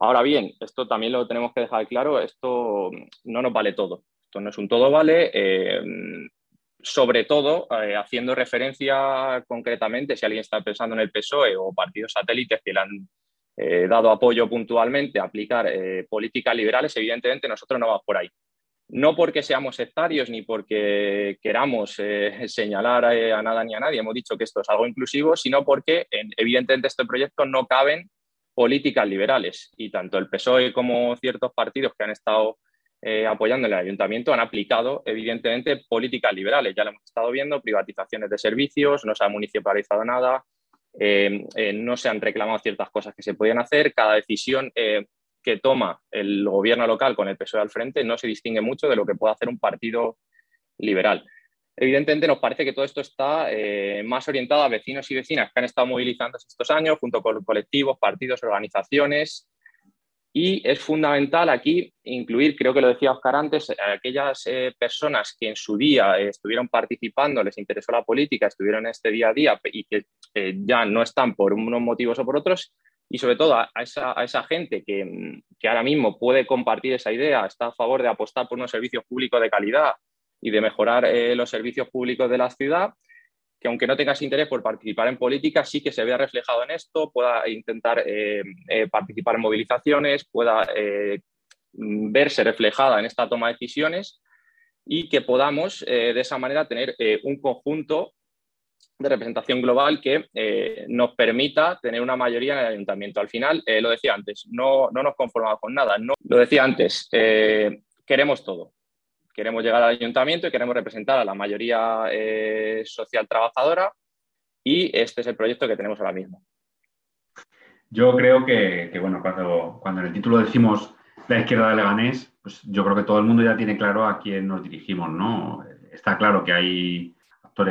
Ahora 0.00 0.22
bien, 0.22 0.52
esto 0.60 0.88
también 0.88 1.12
lo 1.12 1.26
tenemos 1.26 1.52
que 1.54 1.62
dejar 1.62 1.86
claro, 1.86 2.20
esto 2.20 2.90
no 3.24 3.42
nos 3.42 3.52
vale 3.52 3.74
todo. 3.74 4.02
Esto 4.24 4.40
no 4.40 4.50
es 4.50 4.58
un 4.58 4.68
todo 4.68 4.90
vale 4.90 5.30
sobre 6.80 7.24
todo 7.24 7.66
eh, 7.82 7.96
haciendo 7.96 8.34
referencia 8.34 9.44
concretamente, 9.46 10.16
si 10.16 10.24
alguien 10.24 10.40
está 10.40 10.60
pensando 10.60 10.94
en 10.94 11.00
el 11.00 11.10
PSOE 11.10 11.56
o 11.56 11.72
partidos 11.72 12.12
satélites 12.12 12.60
que 12.64 12.72
le 12.72 12.80
han 12.80 13.08
eh, 13.56 13.88
dado 13.88 14.10
apoyo 14.10 14.48
puntualmente 14.48 15.18
a 15.18 15.24
aplicar 15.24 15.66
eh, 15.66 16.06
políticas 16.08 16.54
liberales, 16.54 16.96
evidentemente 16.96 17.48
nosotros 17.48 17.80
no 17.80 17.88
vamos 17.88 18.02
por 18.04 18.16
ahí. 18.16 18.28
No 18.90 19.14
porque 19.14 19.42
seamos 19.42 19.76
sectarios 19.76 20.30
ni 20.30 20.42
porque 20.42 21.38
queramos 21.42 21.96
señalar 22.46 23.04
a 23.04 23.42
nada 23.42 23.64
ni 23.64 23.74
a 23.74 23.80
nadie, 23.80 24.00
hemos 24.00 24.14
dicho 24.14 24.36
que 24.36 24.44
esto 24.44 24.60
es 24.60 24.68
algo 24.68 24.86
inclusivo, 24.86 25.36
sino 25.36 25.64
porque 25.64 26.06
evidentemente 26.10 26.88
este 26.88 27.04
proyecto 27.04 27.44
no 27.44 27.66
caben 27.66 28.10
políticas 28.54 29.06
liberales 29.06 29.70
y 29.76 29.90
tanto 29.90 30.18
el 30.18 30.28
PSOE 30.28 30.72
como 30.72 31.14
ciertos 31.16 31.52
partidos 31.54 31.92
que 31.96 32.04
han 32.04 32.10
estado 32.10 32.58
eh, 33.00 33.24
apoyando 33.24 33.68
en 33.68 33.72
el 33.72 33.78
ayuntamiento 33.78 34.32
han 34.32 34.40
aplicado, 34.40 35.02
evidentemente, 35.06 35.84
políticas 35.88 36.32
liberales. 36.32 36.74
Ya 36.76 36.82
lo 36.82 36.90
hemos 36.90 37.04
estado 37.04 37.30
viendo, 37.30 37.60
privatizaciones 37.62 38.28
de 38.28 38.38
servicios, 38.38 39.04
no 39.04 39.14
se 39.14 39.24
ha 39.24 39.28
municipalizado 39.28 40.04
nada, 40.04 40.44
eh, 40.98 41.44
eh, 41.54 41.72
no 41.72 41.96
se 41.96 42.08
han 42.08 42.20
reclamado 42.20 42.58
ciertas 42.58 42.90
cosas 42.90 43.14
que 43.14 43.22
se 43.22 43.34
podían 43.34 43.60
hacer. 43.60 43.94
Cada 43.94 44.14
decisión 44.14 44.72
que 45.42 45.58
toma 45.58 46.00
el 46.10 46.44
gobierno 46.44 46.86
local 46.86 47.16
con 47.16 47.28
el 47.28 47.36
PSOE 47.36 47.60
al 47.60 47.70
frente 47.70 48.04
no 48.04 48.18
se 48.18 48.26
distingue 48.26 48.60
mucho 48.60 48.88
de 48.88 48.96
lo 48.96 49.06
que 49.06 49.14
puede 49.14 49.32
hacer 49.32 49.48
un 49.48 49.58
partido 49.58 50.18
liberal. 50.78 51.24
Evidentemente 51.76 52.26
nos 52.26 52.38
parece 52.38 52.64
que 52.64 52.72
todo 52.72 52.84
esto 52.84 53.00
está 53.00 53.46
más 54.04 54.26
orientado 54.26 54.62
a 54.62 54.68
vecinos 54.68 55.08
y 55.12 55.14
vecinas 55.14 55.52
que 55.52 55.60
han 55.60 55.64
estado 55.64 55.86
movilizándose 55.86 56.48
estos 56.48 56.70
años 56.72 56.98
junto 56.98 57.22
con 57.22 57.44
colectivos, 57.44 57.96
partidos, 58.00 58.42
organizaciones 58.42 59.48
y 60.32 60.62
es 60.68 60.78
fundamental 60.78 61.48
aquí 61.48 61.92
incluir, 62.04 62.54
creo 62.54 62.74
que 62.74 62.80
lo 62.80 62.88
decía 62.88 63.12
Oscar 63.12 63.34
antes, 63.34 63.72
aquellas 63.92 64.42
eh, 64.46 64.72
personas 64.78 65.34
que 65.38 65.48
en 65.48 65.56
su 65.56 65.76
día 65.76 66.18
eh, 66.18 66.28
estuvieron 66.28 66.68
participando, 66.68 67.42
les 67.42 67.56
interesó 67.58 67.92
la 67.92 68.04
política, 68.04 68.46
estuvieron 68.46 68.84
en 68.84 68.90
este 68.90 69.10
día 69.10 69.30
a 69.30 69.32
día 69.32 69.60
y 69.64 69.84
que 69.84 70.04
eh, 70.34 70.54
ya 70.58 70.84
no 70.84 71.02
están 71.02 71.34
por 71.34 71.54
unos 71.54 71.80
motivos 71.80 72.18
o 72.18 72.24
por 72.24 72.36
otros, 72.36 72.74
y 73.10 73.18
sobre 73.18 73.36
todo 73.36 73.54
a, 73.54 73.70
esa, 73.82 74.42
gente 74.44 74.82
que, 74.84 75.40
que, 75.58 75.68
ahora 75.68 75.82
mismo 75.82 76.18
puede 76.18 76.46
compartir 76.46 76.92
esa 76.92 77.12
idea, 77.12 77.46
está 77.46 77.66
a 77.66 77.72
favor 77.72 78.02
de 78.02 78.08
apostar 78.08 78.48
por 78.48 78.58
unos 78.58 78.70
servicios 78.70 79.04
públicos 79.08 79.40
de 79.40 79.50
calidad 79.50 79.92
y 80.40 80.50
de 80.50 80.60
mejorar 80.60 81.06
los 81.34 81.50
servicios 81.50 81.88
públicos 81.88 82.30
de 82.30 82.38
la 82.38 82.50
ciudad 82.50 82.90
que 83.60 83.68
aunque 83.68 83.86
no 83.86 83.96
tengas 83.96 84.22
interés 84.22 84.48
por 84.48 84.62
participar 84.62 85.08
en 85.08 85.18
política, 85.18 85.64
sí 85.64 85.82
que 85.82 85.92
se 85.92 86.04
vea 86.04 86.16
reflejado 86.16 86.62
en 86.62 86.70
esto, 86.70 87.10
pueda 87.10 87.48
intentar 87.48 88.02
eh, 88.06 88.42
eh, 88.68 88.88
participar 88.88 89.34
en 89.34 89.40
movilizaciones, 89.40 90.28
pueda 90.30 90.68
eh, 90.76 91.20
verse 91.72 92.44
reflejada 92.44 92.98
en 92.98 93.06
esta 93.06 93.28
toma 93.28 93.48
de 93.48 93.54
decisiones 93.54 94.22
y 94.86 95.08
que 95.08 95.20
podamos 95.20 95.80
de 95.80 96.18
esa 96.18 96.38
manera 96.38 96.66
tener 96.66 96.96
un 97.22 97.38
conjunto 97.42 98.14
de 98.98 99.08
representación 99.08 99.62
global 99.62 100.00
que 100.00 100.26
nos 100.88 101.14
permita 101.14 101.78
tener 101.80 102.00
una 102.00 102.16
mayoría 102.16 102.54
en 102.54 102.58
el 102.60 102.72
ayuntamiento. 102.72 103.20
Al 103.20 103.28
final, 103.28 103.62
lo 103.80 103.90
decía 103.90 104.14
antes, 104.14 104.46
no, 104.50 104.90
no 104.90 105.02
nos 105.02 105.14
conformamos 105.14 105.60
con 105.60 105.74
nada. 105.74 105.98
No, 105.98 106.14
lo 106.28 106.36
decía 106.38 106.64
antes, 106.64 107.08
queremos 108.04 108.44
todo 108.44 108.72
queremos 109.38 109.62
llegar 109.62 109.80
al 109.84 109.90
ayuntamiento 109.90 110.48
y 110.48 110.50
queremos 110.50 110.74
representar 110.74 111.20
a 111.20 111.24
la 111.24 111.32
mayoría 111.32 112.06
eh, 112.10 112.82
social 112.84 113.28
trabajadora 113.28 113.92
y 114.64 114.90
este 114.92 115.20
es 115.20 115.28
el 115.28 115.36
proyecto 115.36 115.68
que 115.68 115.76
tenemos 115.76 116.00
ahora 116.00 116.12
mismo. 116.12 116.42
Yo 117.88 118.16
creo 118.16 118.44
que, 118.44 118.90
bueno, 119.00 119.22
cuando, 119.22 119.78
cuando 119.80 120.00
en 120.00 120.08
el 120.08 120.12
título 120.12 120.38
decimos 120.38 120.92
la 121.28 121.38
izquierda 121.38 121.70
de 121.70 121.76
Leganés, 121.76 122.36
pues 122.42 122.60
yo 122.64 122.82
creo 122.82 122.96
que 122.96 123.04
todo 123.04 123.20
el 123.20 123.26
mundo 123.26 123.44
ya 123.44 123.56
tiene 123.56 123.78
claro 123.78 124.06
a 124.06 124.18
quién 124.18 124.48
nos 124.48 124.60
dirigimos, 124.64 125.08
¿no? 125.08 125.64
Está 125.92 126.18
claro 126.18 126.42
que 126.42 126.52
hay 126.52 127.14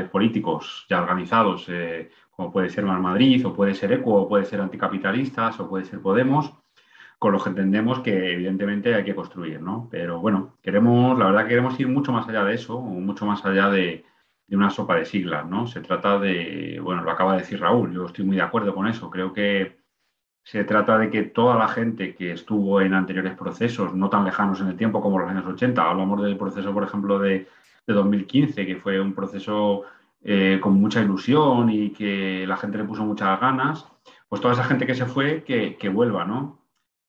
políticos 0.09 0.85
ya 0.89 1.01
organizados, 1.01 1.65
eh, 1.69 2.09
como 2.31 2.51
puede 2.51 2.69
ser 2.69 2.85
Mar 2.85 2.99
Madrid, 2.99 3.45
o 3.45 3.53
puede 3.53 3.73
ser 3.73 3.91
ECO, 3.93 4.13
o 4.13 4.27
puede 4.29 4.45
ser 4.45 4.61
Anticapitalistas, 4.61 5.59
o 5.59 5.69
puede 5.69 5.85
ser 5.85 6.01
Podemos, 6.01 6.53
con 7.19 7.31
los 7.31 7.43
que 7.43 7.49
entendemos 7.49 7.99
que 8.01 8.33
evidentemente 8.33 8.93
hay 8.93 9.03
que 9.03 9.15
construir, 9.15 9.61
¿no? 9.61 9.87
Pero 9.89 10.19
bueno, 10.19 10.57
queremos, 10.61 11.17
la 11.17 11.25
verdad 11.25 11.43
que 11.43 11.49
queremos 11.49 11.79
ir 11.79 11.87
mucho 11.87 12.11
más 12.11 12.27
allá 12.29 12.43
de 12.43 12.53
eso, 12.53 12.79
mucho 12.79 13.25
más 13.25 13.43
allá 13.45 13.69
de, 13.69 14.05
una 14.49 14.69
sopa 14.69 14.95
de 14.95 15.05
siglas, 15.05 15.45
¿no? 15.47 15.67
Se 15.67 15.81
trata 15.81 16.19
de, 16.19 16.79
bueno, 16.81 17.03
lo 17.03 17.11
acaba 17.11 17.33
de 17.33 17.39
decir 17.39 17.59
Raúl, 17.59 17.93
yo 17.93 18.05
estoy 18.05 18.23
muy 18.25 18.37
de 18.37 18.43
acuerdo 18.43 18.73
con 18.75 18.87
eso, 18.87 19.09
creo 19.09 19.33
que 19.33 19.77
se 20.43 20.63
trata 20.63 20.97
de 20.97 21.09
que 21.09 21.23
toda 21.23 21.57
la 21.57 21.67
gente 21.67 22.15
que 22.15 22.31
estuvo 22.31 22.79
en 22.81 22.93
anteriores 22.93 23.35
procesos, 23.35 23.93
no 23.93 24.09
tan 24.09 24.23
lejanos 24.23 24.61
en 24.61 24.67
el 24.67 24.77
tiempo 24.77 25.01
como 25.01 25.19
los 25.19 25.29
años 25.29 25.45
80, 25.45 25.81
hablamos 25.81 26.23
del 26.23 26.37
proceso, 26.37 26.73
por 26.73 26.83
ejemplo, 26.83 27.19
de, 27.19 27.47
2015, 27.93 28.65
que 28.65 28.75
fue 28.75 28.99
un 28.99 29.13
proceso 29.13 29.83
eh, 30.23 30.59
con 30.61 30.73
mucha 30.73 31.01
ilusión 31.01 31.69
y 31.69 31.91
que 31.91 32.45
la 32.47 32.57
gente 32.57 32.77
le 32.77 32.83
puso 32.83 33.05
muchas 33.05 33.39
ganas, 33.39 33.85
pues 34.27 34.41
toda 34.41 34.53
esa 34.53 34.63
gente 34.63 34.85
que 34.85 34.95
se 34.95 35.05
fue, 35.05 35.43
que, 35.43 35.77
que 35.77 35.89
vuelva, 35.89 36.25
¿no? 36.25 36.59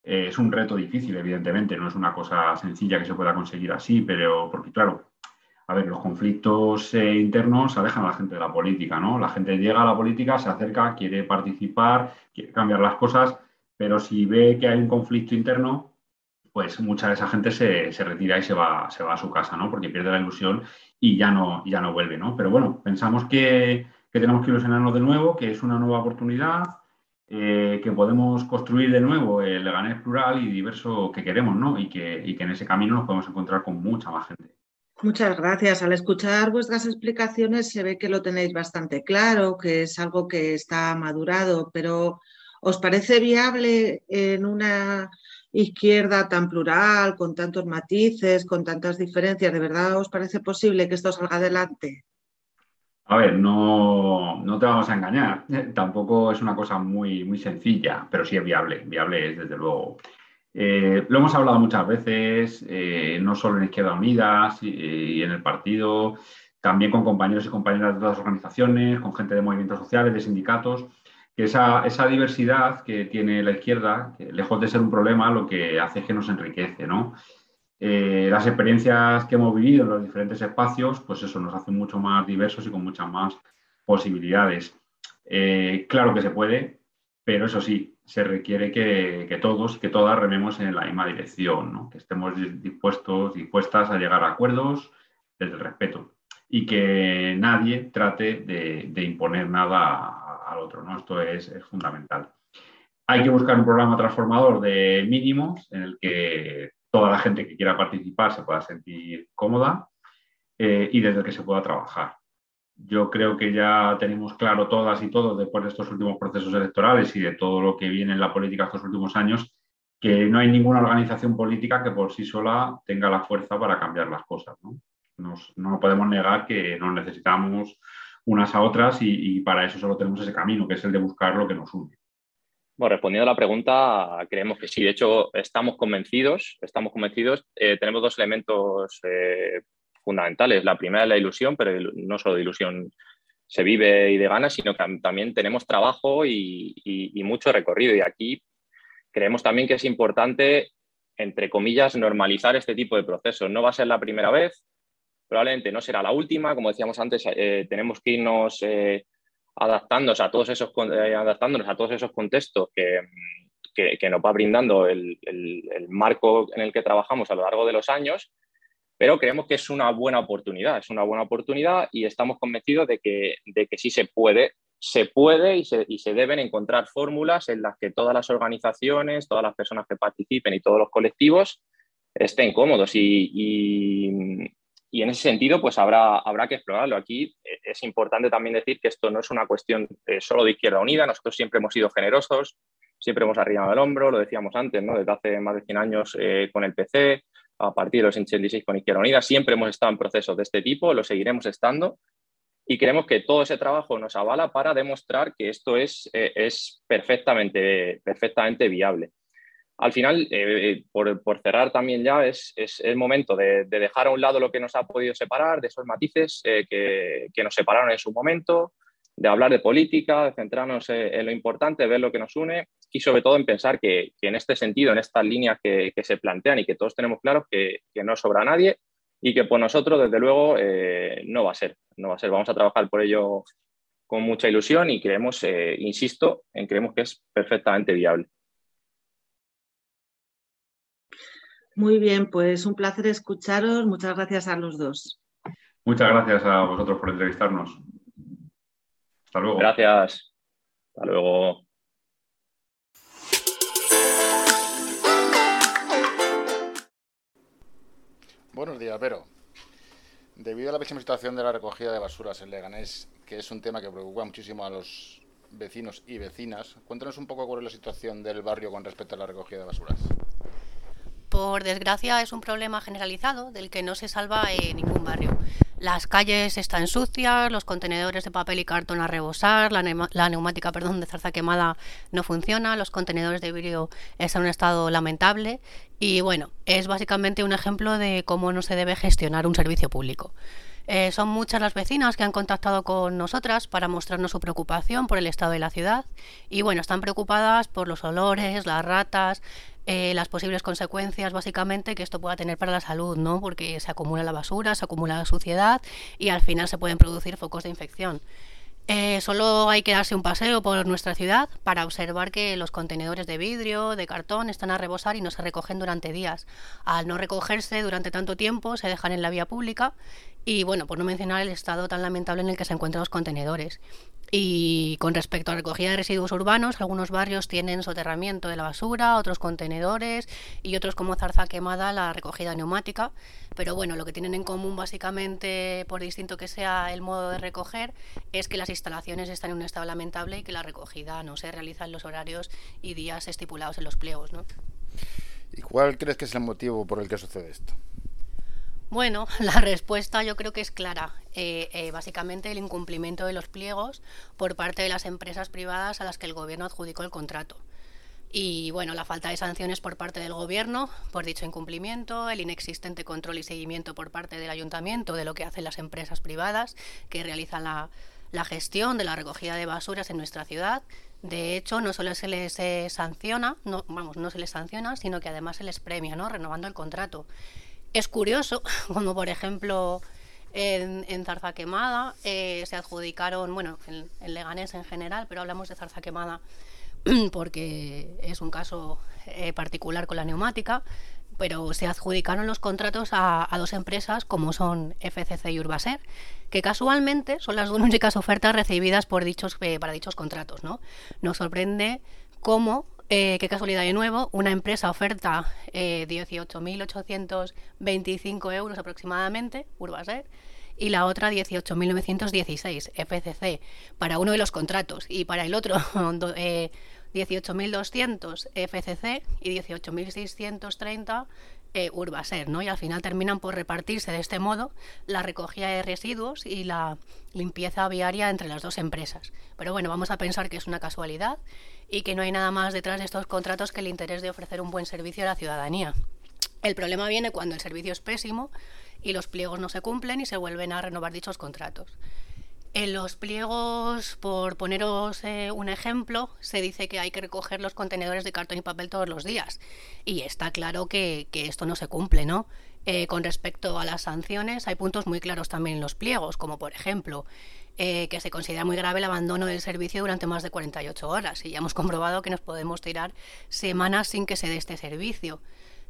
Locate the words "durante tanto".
317.83-318.35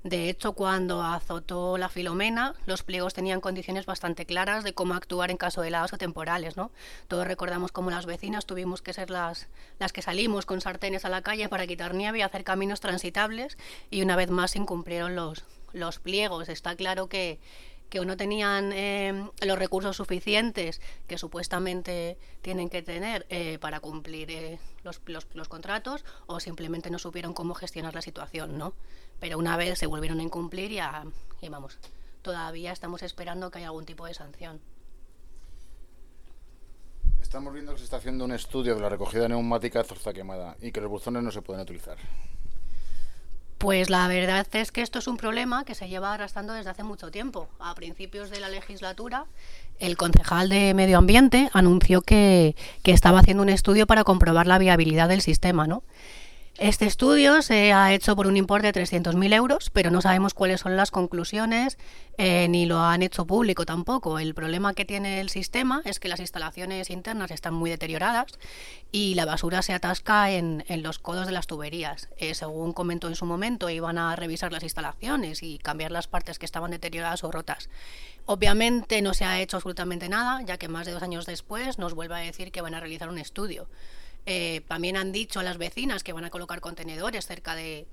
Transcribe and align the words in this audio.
De 0.05 0.31
hecho, 0.31 0.53
cuando 0.53 1.03
azotó 1.03 1.77
la 1.77 1.89
Filomena, 1.89 2.55
los 2.67 2.85
pliegos 2.85 3.15
tenían 3.15 3.41
condiciones 3.41 3.85
bastante 3.85 4.27
claras 4.27 4.63
de 4.63 4.73
cómo 4.73 4.95
actuar 4.95 5.31
en 5.31 5.37
caso 5.37 5.61
de 5.61 5.69
helados 5.69 5.93
o 5.93 5.99
temporales, 5.99 6.57
¿no? 6.57 6.71
Todos 7.09 7.27
recordamos 7.27 7.73
cómo 7.73 7.91
las 7.91 8.07
vecinas 8.07 8.47
tuvimos 8.47 8.81
que 8.81 8.93
ser 8.93 9.11
las, 9.11 9.49
las 9.81 9.93
que 9.93 10.03
salimos 10.03 10.47
con 10.47 10.61
sartenes 10.61 11.05
a 11.05 11.09
la 11.09 11.23
calle 11.23 11.49
para 11.49 11.67
quitar 11.67 11.95
nieve 11.95 12.21
y 12.21 12.23
hacer 12.23 12.45
caminos 12.45 12.81
transitables 12.81 13.59
y 13.91 14.03
una 14.03 14.15
vez 14.15 14.31
más 14.31 14.53
se 14.53 14.59
incumplieron 14.59 15.17
los, 15.17 15.45
los 15.73 15.99
pliegos. 15.99 16.49
Está 16.49 16.77
claro 16.77 17.09
que, 17.09 17.41
que 17.91 18.05
no 18.05 18.17
tenían 18.17 18.73
eh, 18.73 19.29
los 19.41 19.59
recursos 19.59 19.97
suficientes 19.97 20.81
que 21.07 21.19
supuestamente 21.19 22.19
tienen 22.43 22.69
que 22.69 22.83
tener 22.83 23.27
eh, 23.31 23.59
para 23.61 23.81
cumplir 23.81 24.31
eh, 24.31 24.59
los, 24.85 25.01
los, 25.07 25.27
los, 25.35 25.49
contratos 25.49 26.05
o 26.27 26.39
simplemente 26.39 26.91
no 26.91 26.99
supieron 26.99 27.33
cómo 27.33 27.55
gestionar 27.55 27.95
la 27.95 28.03
situación, 28.03 28.59
¿no? 28.59 28.75
Pero 29.21 29.39
una 29.39 29.57
vez 29.57 29.79
se 29.79 29.87
volvieron 29.87 30.21
a 30.21 30.23
incumplir 30.23 30.73
y, 30.73 30.79
a, 30.79 31.05
y 31.41 31.49
vamos, 31.49 31.79
todavía 32.23 32.73
estamos 32.73 33.03
esperando 33.03 33.51
que 33.51 33.59
haya 33.59 33.69
algún 33.69 33.87
tipo 33.87 34.07
de 34.07 34.15
sanción. 34.15 34.61
Estamos 37.21 37.53
viendo 37.53 37.73
que 37.73 37.79
se 37.79 37.85
está 37.85 37.99
haciendo 37.99 38.25
un 38.25 38.33
estudio 38.33 38.75
de 38.75 38.81
la 38.81 38.89
recogida 38.89 39.29
neumática 39.29 39.81
de 39.81 39.89
zorza 39.89 40.13
quemada 40.13 40.57
y 40.63 40.73
que 40.73 40.81
los 40.81 40.91
buzones 40.91 41.23
no 41.23 41.31
se 41.31 41.43
pueden 41.43 41.63
utilizar. 41.63 41.99
Pues 43.59 43.91
la 43.91 44.07
verdad 44.07 44.47
es 44.53 44.71
que 44.71 44.83
esto 44.83 45.01
es 45.01 45.09
un 45.09 45.17
problema 45.17 45.65
que 45.65 45.75
se 45.75 45.89
lleva 45.89 46.15
arrastrando 46.15 46.53
desde 46.53 46.71
hace 46.71 46.85
mucho 46.85 47.11
tiempo. 47.11 47.49
A 47.59 47.75
principios 47.75 48.31
de 48.31 48.39
la 48.39 48.49
legislatura, 48.49 49.27
el 49.81 49.97
concejal 49.97 50.49
de 50.49 50.75
Medio 50.75 50.97
Ambiente 50.97 51.51
anunció 51.53 52.01
que, 52.01 52.55
que 52.85 52.93
estaba 52.93 53.19
haciendo 53.19 53.43
un 53.43 53.49
estudio 53.49 53.89
para 53.89 54.05
comprobar 54.05 54.47
la 54.47 54.59
viabilidad 54.59 55.09
del 55.09 55.23
sistema, 55.23 55.67
¿no? 55.67 55.83
Este 56.59 56.87
estudio 56.87 57.41
se 57.41 57.73
ha 57.73 57.95
hecho 57.95 58.17
por 58.17 58.27
un 58.27 58.37
importe 58.37 58.73
de 58.73 58.83
300.000 58.83 59.33
euros, 59.33 59.71
pero 59.71 59.93
no 59.93 60.01
sabemos 60.01 60.35
cuáles 60.35 60.61
son 60.61 60.75
las 60.75 60.91
conclusiones 60.91 61.79
eh, 62.17 62.49
ni 62.49 62.67
lo 62.67 62.81
han 62.81 63.03
hecho 63.03 63.29
público 63.29 63.65
tampoco. 63.65 64.19
El 64.19 64.35
problema 64.35 64.75
que 64.75 64.85
tiene 64.85 65.21
el 65.21 65.29
sistema 65.29 65.83
es 65.85 66.01
que 66.01 66.09
las 66.09 66.19
instalaciones 66.19 66.91
internas 66.91 67.31
están 67.31 67.55
muy 67.55 67.71
deterioradas 67.71 68.41
y 68.91 69.15
la 69.15 69.25
basura 69.25 69.63
se 69.63 69.73
atasca 69.73 70.33
en, 70.33 70.65
en 70.67 70.83
los 70.83 70.99
codos 70.99 71.27
de 71.27 71.33
las 71.33 71.47
tuberías. 71.47 72.09
Eh, 72.17 72.35
según 72.35 72.73
comentó 72.73 73.07
en 73.07 73.15
su 73.15 73.25
momento, 73.25 73.71
iban 73.71 73.97
a 73.97 74.17
revisar 74.17 74.53
las 74.53 74.65
instalaciones 74.65 75.45
y 75.45 75.59
cambiar 75.59 75.93
las 75.93 76.09
partes 76.09 76.41
que 76.41 76.47
estaban 76.47 76.73
deterioradas 76.73 77.23
o 77.23 77.31
rotas. 77.31 77.71
Obviamente 78.27 79.01
no 79.01 79.15
se 79.15 79.25
ha 79.25 79.41
hecho 79.41 79.59
absolutamente 79.59 80.09
nada, 80.09 80.43
ya 80.43 80.59
que 80.59 80.67
más 80.67 80.87
de 80.87 80.93
dos 80.93 81.05
años 81.05 81.25
después 81.25 81.79
nos 81.79 81.95
vuelve 81.95 82.17
a 82.17 82.19
decir 82.19 82.51
que 82.51 82.63
van 82.63 82.75
a 82.75 82.81
realizar 82.81 83.09
un 83.09 83.19
estudio. 83.19 83.69
Eh, 84.31 84.61
también 84.69 84.99
han 84.99 85.11
dicho 85.11 85.41
a 85.41 85.43
las 85.43 85.57
vecinas 85.57 86.05
que 86.05 86.13
van 86.13 86.27
a 86.27 86.29
colocar 86.29 86.61
contenedores 86.61 87.27
cerca 87.27 87.55
de, 87.55 87.87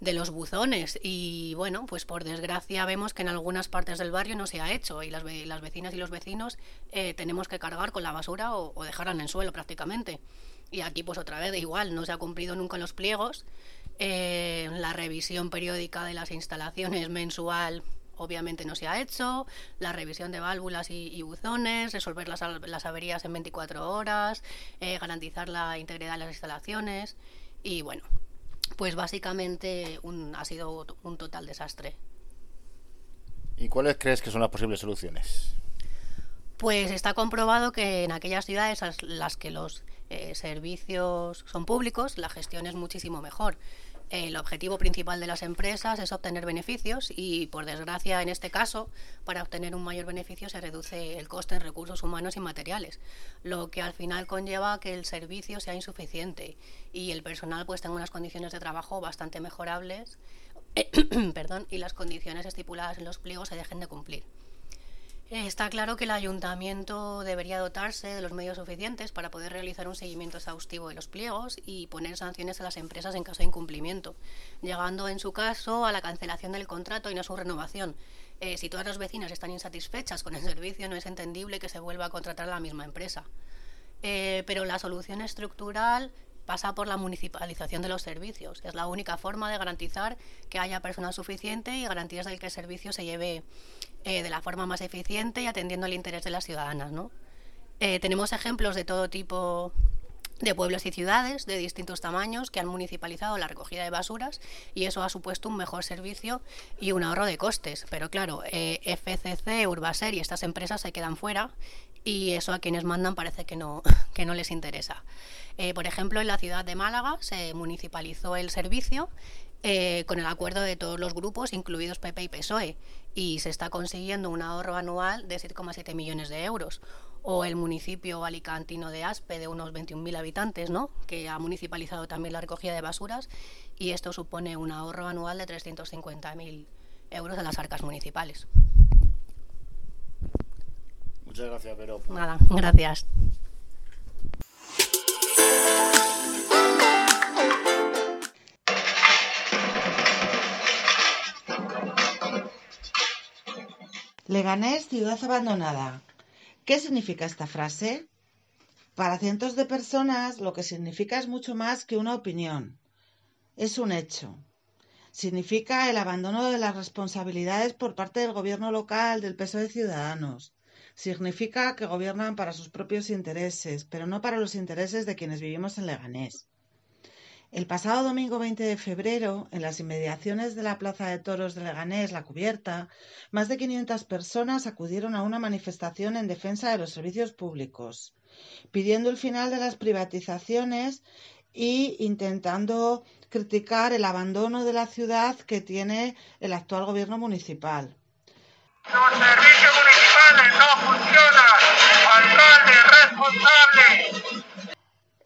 de, 0.00 0.12
los 0.12 0.30
buzones 0.30 0.98
y 1.00 1.54
bueno, 1.54 1.86
pues 1.86 2.04
por 2.04 2.24
desgracia 2.24 2.84
vemos 2.86 3.14
que 3.14 3.22
en 3.22 3.28
algunas 3.28 3.68
partes 3.68 3.98
del 3.98 4.10
barrio 4.10 4.34
no 4.34 4.48
se 4.48 4.60
ha 4.60 4.72
hecho 4.72 5.04
y 5.04 5.10
las, 5.10 5.22
las 5.22 5.60
vecinas 5.60 5.94
y 5.94 5.96
los 5.98 6.10
vecinos 6.10 6.58
eh, 6.90 7.14
tenemos 7.14 7.46
que 7.46 7.60
cargar 7.60 7.92
con 7.92 8.02
la 8.02 8.10
basura 8.10 8.56
o, 8.56 8.72
o, 8.74 8.82
dejarla 8.82 9.12
en 9.12 9.20
el 9.20 9.28
suelo 9.28 9.52
prácticamente. 9.52 10.18
Y 10.72 10.80
aquí 10.80 11.04
pues 11.04 11.18
otra 11.18 11.38
vez 11.38 11.54
igual, 11.56 11.94
no 11.94 12.04
se 12.04 12.10
ha 12.10 12.16
cumplido 12.16 12.56
nunca 12.56 12.76
los 12.76 12.92
pliegos. 12.92 13.44
Eh, 14.00 14.68
la 14.72 14.92
revisión 14.92 15.50
periódica 15.50 16.04
de 16.04 16.14
las 16.14 16.32
instalaciones 16.32 17.08
mensual 17.10 17.84
obviamente 18.20 18.64
no 18.66 18.74
se 18.74 18.86
ha 18.86 19.00
hecho, 19.00 19.46
la 19.78 19.92
revisión 19.92 20.30
de 20.30 20.40
válvulas 20.40 20.90
y, 20.90 21.08
y 21.08 21.22
buzones, 21.22 21.92
resolver 21.92 22.28
las, 22.28 22.42
las, 22.42 22.86
averías 22.86 23.24
en 23.24 23.32
24 23.32 23.90
horas, 23.90 24.42
eh, 24.80 24.98
garantizar 24.98 25.48
la 25.48 25.78
integridad 25.78 26.12
de 26.12 26.18
las 26.18 26.28
instalaciones 26.28 27.16
y 27.62 27.80
bueno, 27.82 28.02
pues 28.76 28.94
básicamente 28.94 29.98
un, 30.02 30.34
ha 30.36 30.44
sido 30.44 30.86
un 31.02 31.16
total 31.16 31.46
desastre. 31.46 31.96
¿Y 33.56 33.68
cuáles 33.68 33.96
crees 33.98 34.20
que 34.22 34.30
son 34.30 34.42
las 34.42 34.50
posibles 34.50 34.80
soluciones? 34.80 35.56
Pues 36.58 36.90
está 36.90 37.14
comprobado 37.14 37.72
que 37.72 38.04
en 38.04 38.12
aquellas 38.12 38.44
ciudades 38.44 38.80
las 39.02 39.36
que 39.38 39.50
los 39.50 39.82
eh, 40.10 40.34
servicios 40.34 41.44
son 41.50 41.64
públicos, 41.64 42.18
la 42.18 42.28
gestión 42.28 42.66
es 42.66 42.74
muchísimo 42.74 43.22
mejor 43.22 43.56
el 44.10 44.36
objetivo 44.36 44.76
principal 44.76 45.20
de 45.20 45.26
las 45.26 45.42
empresas 45.42 45.98
es 45.98 46.12
obtener 46.12 46.44
beneficios 46.44 47.12
y, 47.14 47.46
por 47.46 47.64
desgracia, 47.64 48.20
en 48.22 48.28
este 48.28 48.50
caso, 48.50 48.90
para 49.24 49.42
obtener 49.42 49.74
un 49.74 49.84
mayor 49.84 50.06
beneficio 50.06 50.48
se 50.48 50.60
reduce 50.60 51.18
el 51.18 51.28
coste 51.28 51.54
en 51.54 51.60
recursos 51.60 52.02
humanos 52.02 52.36
y 52.36 52.40
materiales, 52.40 52.98
lo 53.42 53.70
que 53.70 53.82
al 53.82 53.92
final 53.92 54.26
conlleva 54.26 54.80
que 54.80 54.94
el 54.94 55.04
servicio 55.04 55.60
sea 55.60 55.74
insuficiente 55.74 56.56
y 56.92 57.12
el 57.12 57.22
personal 57.22 57.66
pues 57.66 57.80
tenga 57.80 57.94
unas 57.94 58.10
condiciones 58.10 58.52
de 58.52 58.60
trabajo 58.60 59.00
bastante 59.00 59.40
mejorables 59.40 60.18
perdón, 61.34 61.66
y 61.70 61.78
las 61.78 61.94
condiciones 61.94 62.46
estipuladas 62.46 62.98
en 62.98 63.04
los 63.04 63.18
pliegos 63.18 63.48
se 63.48 63.56
dejen 63.56 63.80
de 63.80 63.86
cumplir. 63.86 64.24
Está 65.30 65.70
claro 65.70 65.94
que 65.94 66.02
el 66.02 66.10
ayuntamiento 66.10 67.20
debería 67.20 67.60
dotarse 67.60 68.08
de 68.08 68.20
los 68.20 68.32
medios 68.32 68.56
suficientes 68.56 69.12
para 69.12 69.30
poder 69.30 69.52
realizar 69.52 69.86
un 69.86 69.94
seguimiento 69.94 70.38
exhaustivo 70.38 70.88
de 70.88 70.96
los 70.96 71.06
pliegos 71.06 71.56
y 71.64 71.86
poner 71.86 72.16
sanciones 72.16 72.60
a 72.60 72.64
las 72.64 72.76
empresas 72.76 73.14
en 73.14 73.22
caso 73.22 73.38
de 73.38 73.44
incumplimiento, 73.44 74.16
llegando 74.60 75.06
en 75.06 75.20
su 75.20 75.32
caso 75.32 75.86
a 75.86 75.92
la 75.92 76.00
cancelación 76.00 76.50
del 76.50 76.66
contrato 76.66 77.12
y 77.12 77.14
no 77.14 77.20
a 77.20 77.24
su 77.24 77.36
renovación. 77.36 77.94
Eh, 78.40 78.56
si 78.56 78.68
todas 78.68 78.84
las 78.84 78.98
vecinas 78.98 79.30
están 79.30 79.52
insatisfechas 79.52 80.24
con 80.24 80.34
el 80.34 80.42
servicio, 80.42 80.88
no 80.88 80.96
es 80.96 81.06
entendible 81.06 81.60
que 81.60 81.68
se 81.68 81.78
vuelva 81.78 82.06
a 82.06 82.10
contratar 82.10 82.48
a 82.48 82.50
la 82.50 82.58
misma 82.58 82.84
empresa. 82.84 83.22
Eh, 84.02 84.42
pero 84.48 84.64
la 84.64 84.80
solución 84.80 85.20
estructural 85.20 86.10
pasa 86.44 86.74
por 86.74 86.88
la 86.88 86.96
municipalización 86.96 87.82
de 87.82 87.88
los 87.88 88.02
servicios. 88.02 88.60
Es 88.64 88.74
la 88.74 88.88
única 88.88 89.16
forma 89.16 89.48
de 89.48 89.58
garantizar 89.58 90.18
que 90.48 90.58
haya 90.58 90.80
personal 90.80 91.14
suficiente 91.14 91.76
y 91.76 91.84
garantías 91.84 92.26
de 92.26 92.36
que 92.40 92.46
el 92.46 92.50
servicio 92.50 92.92
se 92.92 93.04
lleve 93.04 93.44
eh, 94.04 94.22
de 94.22 94.30
la 94.30 94.40
forma 94.40 94.66
más 94.66 94.80
eficiente 94.80 95.42
y 95.42 95.46
atendiendo 95.46 95.86
el 95.86 95.92
interés 95.92 96.24
de 96.24 96.30
las 96.30 96.44
ciudadanas. 96.44 96.92
¿no? 96.92 97.10
Eh, 97.80 98.00
tenemos 98.00 98.32
ejemplos 98.32 98.74
de 98.74 98.84
todo 98.84 99.08
tipo 99.10 99.72
de 100.40 100.54
pueblos 100.54 100.86
y 100.86 100.90
ciudades 100.90 101.44
de 101.44 101.58
distintos 101.58 102.00
tamaños 102.00 102.50
que 102.50 102.60
han 102.60 102.66
municipalizado 102.66 103.36
la 103.36 103.46
recogida 103.46 103.84
de 103.84 103.90
basuras 103.90 104.40
y 104.74 104.84
eso 104.84 105.02
ha 105.02 105.08
supuesto 105.08 105.48
un 105.48 105.56
mejor 105.56 105.84
servicio 105.84 106.40
y 106.80 106.92
un 106.92 107.02
ahorro 107.02 107.26
de 107.26 107.36
costes. 107.36 107.86
Pero 107.90 108.10
claro, 108.10 108.42
eh, 108.50 108.80
FCC, 108.84 109.66
Urbaser 109.66 110.14
y 110.14 110.20
estas 110.20 110.42
empresas 110.42 110.80
se 110.80 110.92
quedan 110.92 111.16
fuera 111.16 111.50
y 112.04 112.32
eso 112.32 112.52
a 112.52 112.58
quienes 112.58 112.84
mandan 112.84 113.14
parece 113.14 113.44
que 113.44 113.56
no, 113.56 113.82
que 114.14 114.24
no 114.24 114.34
les 114.34 114.50
interesa. 114.50 115.04
Eh, 115.58 115.74
por 115.74 115.86
ejemplo, 115.86 116.20
en 116.20 116.26
la 116.26 116.38
ciudad 116.38 116.64
de 116.64 116.74
Málaga 116.74 117.16
se 117.20 117.54
municipalizó 117.54 118.36
el 118.36 118.50
servicio 118.50 119.08
eh, 119.62 120.04
con 120.06 120.18
el 120.18 120.24
acuerdo 120.24 120.62
de 120.62 120.76
todos 120.76 120.98
los 120.98 121.12
grupos, 121.12 121.52
incluidos 121.52 121.98
PP 121.98 122.22
y 122.22 122.28
PSOE, 122.28 122.76
y 123.14 123.40
se 123.40 123.50
está 123.50 123.68
consiguiendo 123.68 124.30
un 124.30 124.40
ahorro 124.40 124.74
anual 124.74 125.28
de 125.28 125.36
7,7 125.36 125.94
millones 125.94 126.30
de 126.30 126.44
euros. 126.44 126.80
O 127.22 127.44
el 127.44 127.56
municipio 127.56 128.24
alicantino 128.24 128.88
de 128.88 129.04
Aspe, 129.04 129.38
de 129.38 129.48
unos 129.48 129.74
21.000 129.74 130.16
habitantes, 130.16 130.70
¿no? 130.70 130.88
que 131.06 131.28
ha 131.28 131.38
municipalizado 131.38 132.08
también 132.08 132.32
la 132.32 132.40
recogida 132.40 132.72
de 132.72 132.80
basuras, 132.80 133.28
y 133.76 133.90
esto 133.90 134.14
supone 134.14 134.56
un 134.56 134.72
ahorro 134.72 135.06
anual 135.06 135.36
de 135.36 135.46
350.000 135.46 136.66
euros 137.10 137.38
a 137.38 137.42
las 137.42 137.58
arcas 137.58 137.82
municipales. 137.82 138.46
Muchas 141.30 141.46
gracias, 141.46 141.78
Vero. 141.78 142.02
Nada, 142.08 142.38
gracias. 142.50 143.06
Leganés, 154.26 154.88
ciudad 154.88 155.22
abandonada. 155.22 156.02
¿Qué 156.64 156.80
significa 156.80 157.26
esta 157.26 157.46
frase? 157.46 158.08
Para 158.96 159.16
cientos 159.20 159.54
de 159.54 159.66
personas 159.66 160.40
lo 160.40 160.52
que 160.52 160.64
significa 160.64 161.20
es 161.20 161.28
mucho 161.28 161.54
más 161.54 161.84
que 161.84 161.96
una 161.96 162.16
opinión. 162.16 162.76
Es 163.56 163.78
un 163.78 163.92
hecho. 163.92 164.36
Significa 165.12 165.90
el 165.90 165.96
abandono 165.96 166.50
de 166.50 166.58
las 166.58 166.74
responsabilidades 166.74 167.72
por 167.72 167.94
parte 167.94 168.18
del 168.18 168.32
gobierno 168.32 168.72
local 168.72 169.20
del 169.20 169.36
peso 169.36 169.58
de 169.58 169.68
Ciudadanos. 169.68 170.52
Significa 170.94 171.76
que 171.76 171.86
gobiernan 171.86 172.36
para 172.36 172.52
sus 172.52 172.68
propios 172.68 173.10
intereses, 173.10 173.84
pero 173.84 174.06
no 174.06 174.20
para 174.20 174.38
los 174.38 174.54
intereses 174.54 175.06
de 175.06 175.16
quienes 175.16 175.40
vivimos 175.40 175.78
en 175.78 175.86
Leganés. 175.86 176.46
El 177.52 177.66
pasado 177.66 178.04
domingo 178.04 178.38
20 178.38 178.62
de 178.62 178.76
febrero, 178.76 179.48
en 179.50 179.62
las 179.62 179.80
inmediaciones 179.80 180.54
de 180.54 180.62
la 180.62 180.78
Plaza 180.78 181.08
de 181.08 181.18
Toros 181.18 181.54
de 181.54 181.64
Leganés, 181.64 182.12
La 182.12 182.22
Cubierta, 182.22 182.88
más 183.32 183.48
de 183.48 183.56
500 183.56 184.04
personas 184.04 184.66
acudieron 184.66 185.14
a 185.14 185.22
una 185.22 185.38
manifestación 185.38 186.16
en 186.16 186.28
defensa 186.28 186.70
de 186.70 186.78
los 186.78 186.90
servicios 186.90 187.32
públicos 187.32 188.14
pidiendo 188.70 189.10
el 189.10 189.16
final 189.16 189.50
de 189.50 189.58
las 189.58 189.76
privatizaciones 189.76 191.02
e 191.52 191.96
intentando 191.98 193.04
criticar 193.28 193.92
el 193.92 194.04
abandono 194.04 194.64
de 194.64 194.72
la 194.72 194.86
ciudad 194.86 195.36
que 195.36 195.60
tiene 195.60 196.16
el 196.40 196.52
actual 196.52 196.84
gobierno 196.84 197.18
municipal. 197.18 197.96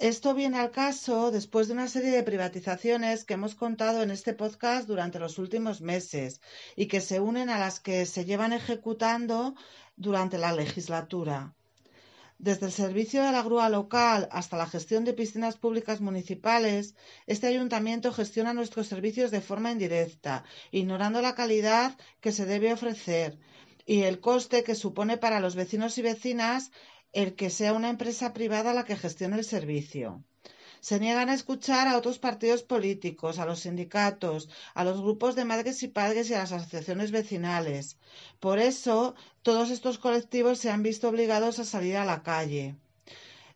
Esto 0.04 0.34
viene 0.34 0.58
al 0.58 0.70
caso 0.70 1.30
después 1.30 1.66
de 1.66 1.72
una 1.72 1.88
serie 1.88 2.10
de 2.10 2.22
privatizaciones 2.22 3.24
que 3.24 3.34
hemos 3.34 3.54
contado 3.54 4.02
en 4.02 4.10
este 4.10 4.34
podcast 4.34 4.86
durante 4.86 5.18
los 5.18 5.38
últimos 5.38 5.80
meses 5.80 6.42
y 6.76 6.88
que 6.88 7.00
se 7.00 7.20
unen 7.20 7.48
a 7.48 7.58
las 7.58 7.80
que 7.80 8.04
se 8.04 8.26
llevan 8.26 8.52
ejecutando 8.52 9.54
durante 9.96 10.36
la 10.36 10.52
legislatura. 10.52 11.54
Desde 12.38 12.66
el 12.66 12.72
servicio 12.72 13.22
de 13.22 13.32
la 13.32 13.42
grúa 13.42 13.70
local 13.70 14.28
hasta 14.30 14.58
la 14.58 14.66
gestión 14.66 15.04
de 15.04 15.14
piscinas 15.14 15.56
públicas 15.56 16.02
municipales, 16.02 16.94
este 17.26 17.46
ayuntamiento 17.46 18.12
gestiona 18.12 18.52
nuestros 18.52 18.88
servicios 18.88 19.30
de 19.30 19.40
forma 19.40 19.70
indirecta, 19.70 20.44
ignorando 20.70 21.22
la 21.22 21.34
calidad 21.34 21.96
que 22.20 22.32
se 22.32 22.44
debe 22.44 22.74
ofrecer 22.74 23.38
y 23.86 24.02
el 24.02 24.20
coste 24.20 24.64
que 24.64 24.74
supone 24.74 25.16
para 25.16 25.40
los 25.40 25.54
vecinos 25.54 25.98
y 25.98 26.02
vecinas 26.02 26.70
el 27.12 27.34
que 27.34 27.50
sea 27.50 27.72
una 27.72 27.90
empresa 27.90 28.32
privada 28.32 28.74
la 28.74 28.84
que 28.84 28.96
gestione 28.96 29.36
el 29.38 29.44
servicio 29.44 30.22
se 30.88 31.00
niegan 31.00 31.30
a 31.30 31.34
escuchar 31.40 31.88
a 31.88 31.96
otros 31.96 32.18
partidos 32.18 32.62
políticos, 32.62 33.38
a 33.38 33.46
los 33.46 33.60
sindicatos, 33.60 34.50
a 34.74 34.84
los 34.84 35.00
grupos 35.00 35.34
de 35.34 35.46
madres 35.46 35.82
y 35.82 35.88
padres 35.88 36.28
y 36.28 36.34
a 36.34 36.40
las 36.40 36.52
asociaciones 36.52 37.10
vecinales. 37.10 37.96
Por 38.38 38.58
eso, 38.58 39.14
todos 39.40 39.70
estos 39.70 39.96
colectivos 39.96 40.58
se 40.58 40.68
han 40.70 40.82
visto 40.82 41.08
obligados 41.08 41.58
a 41.58 41.64
salir 41.64 41.96
a 41.96 42.04
la 42.04 42.22
calle. 42.22 42.76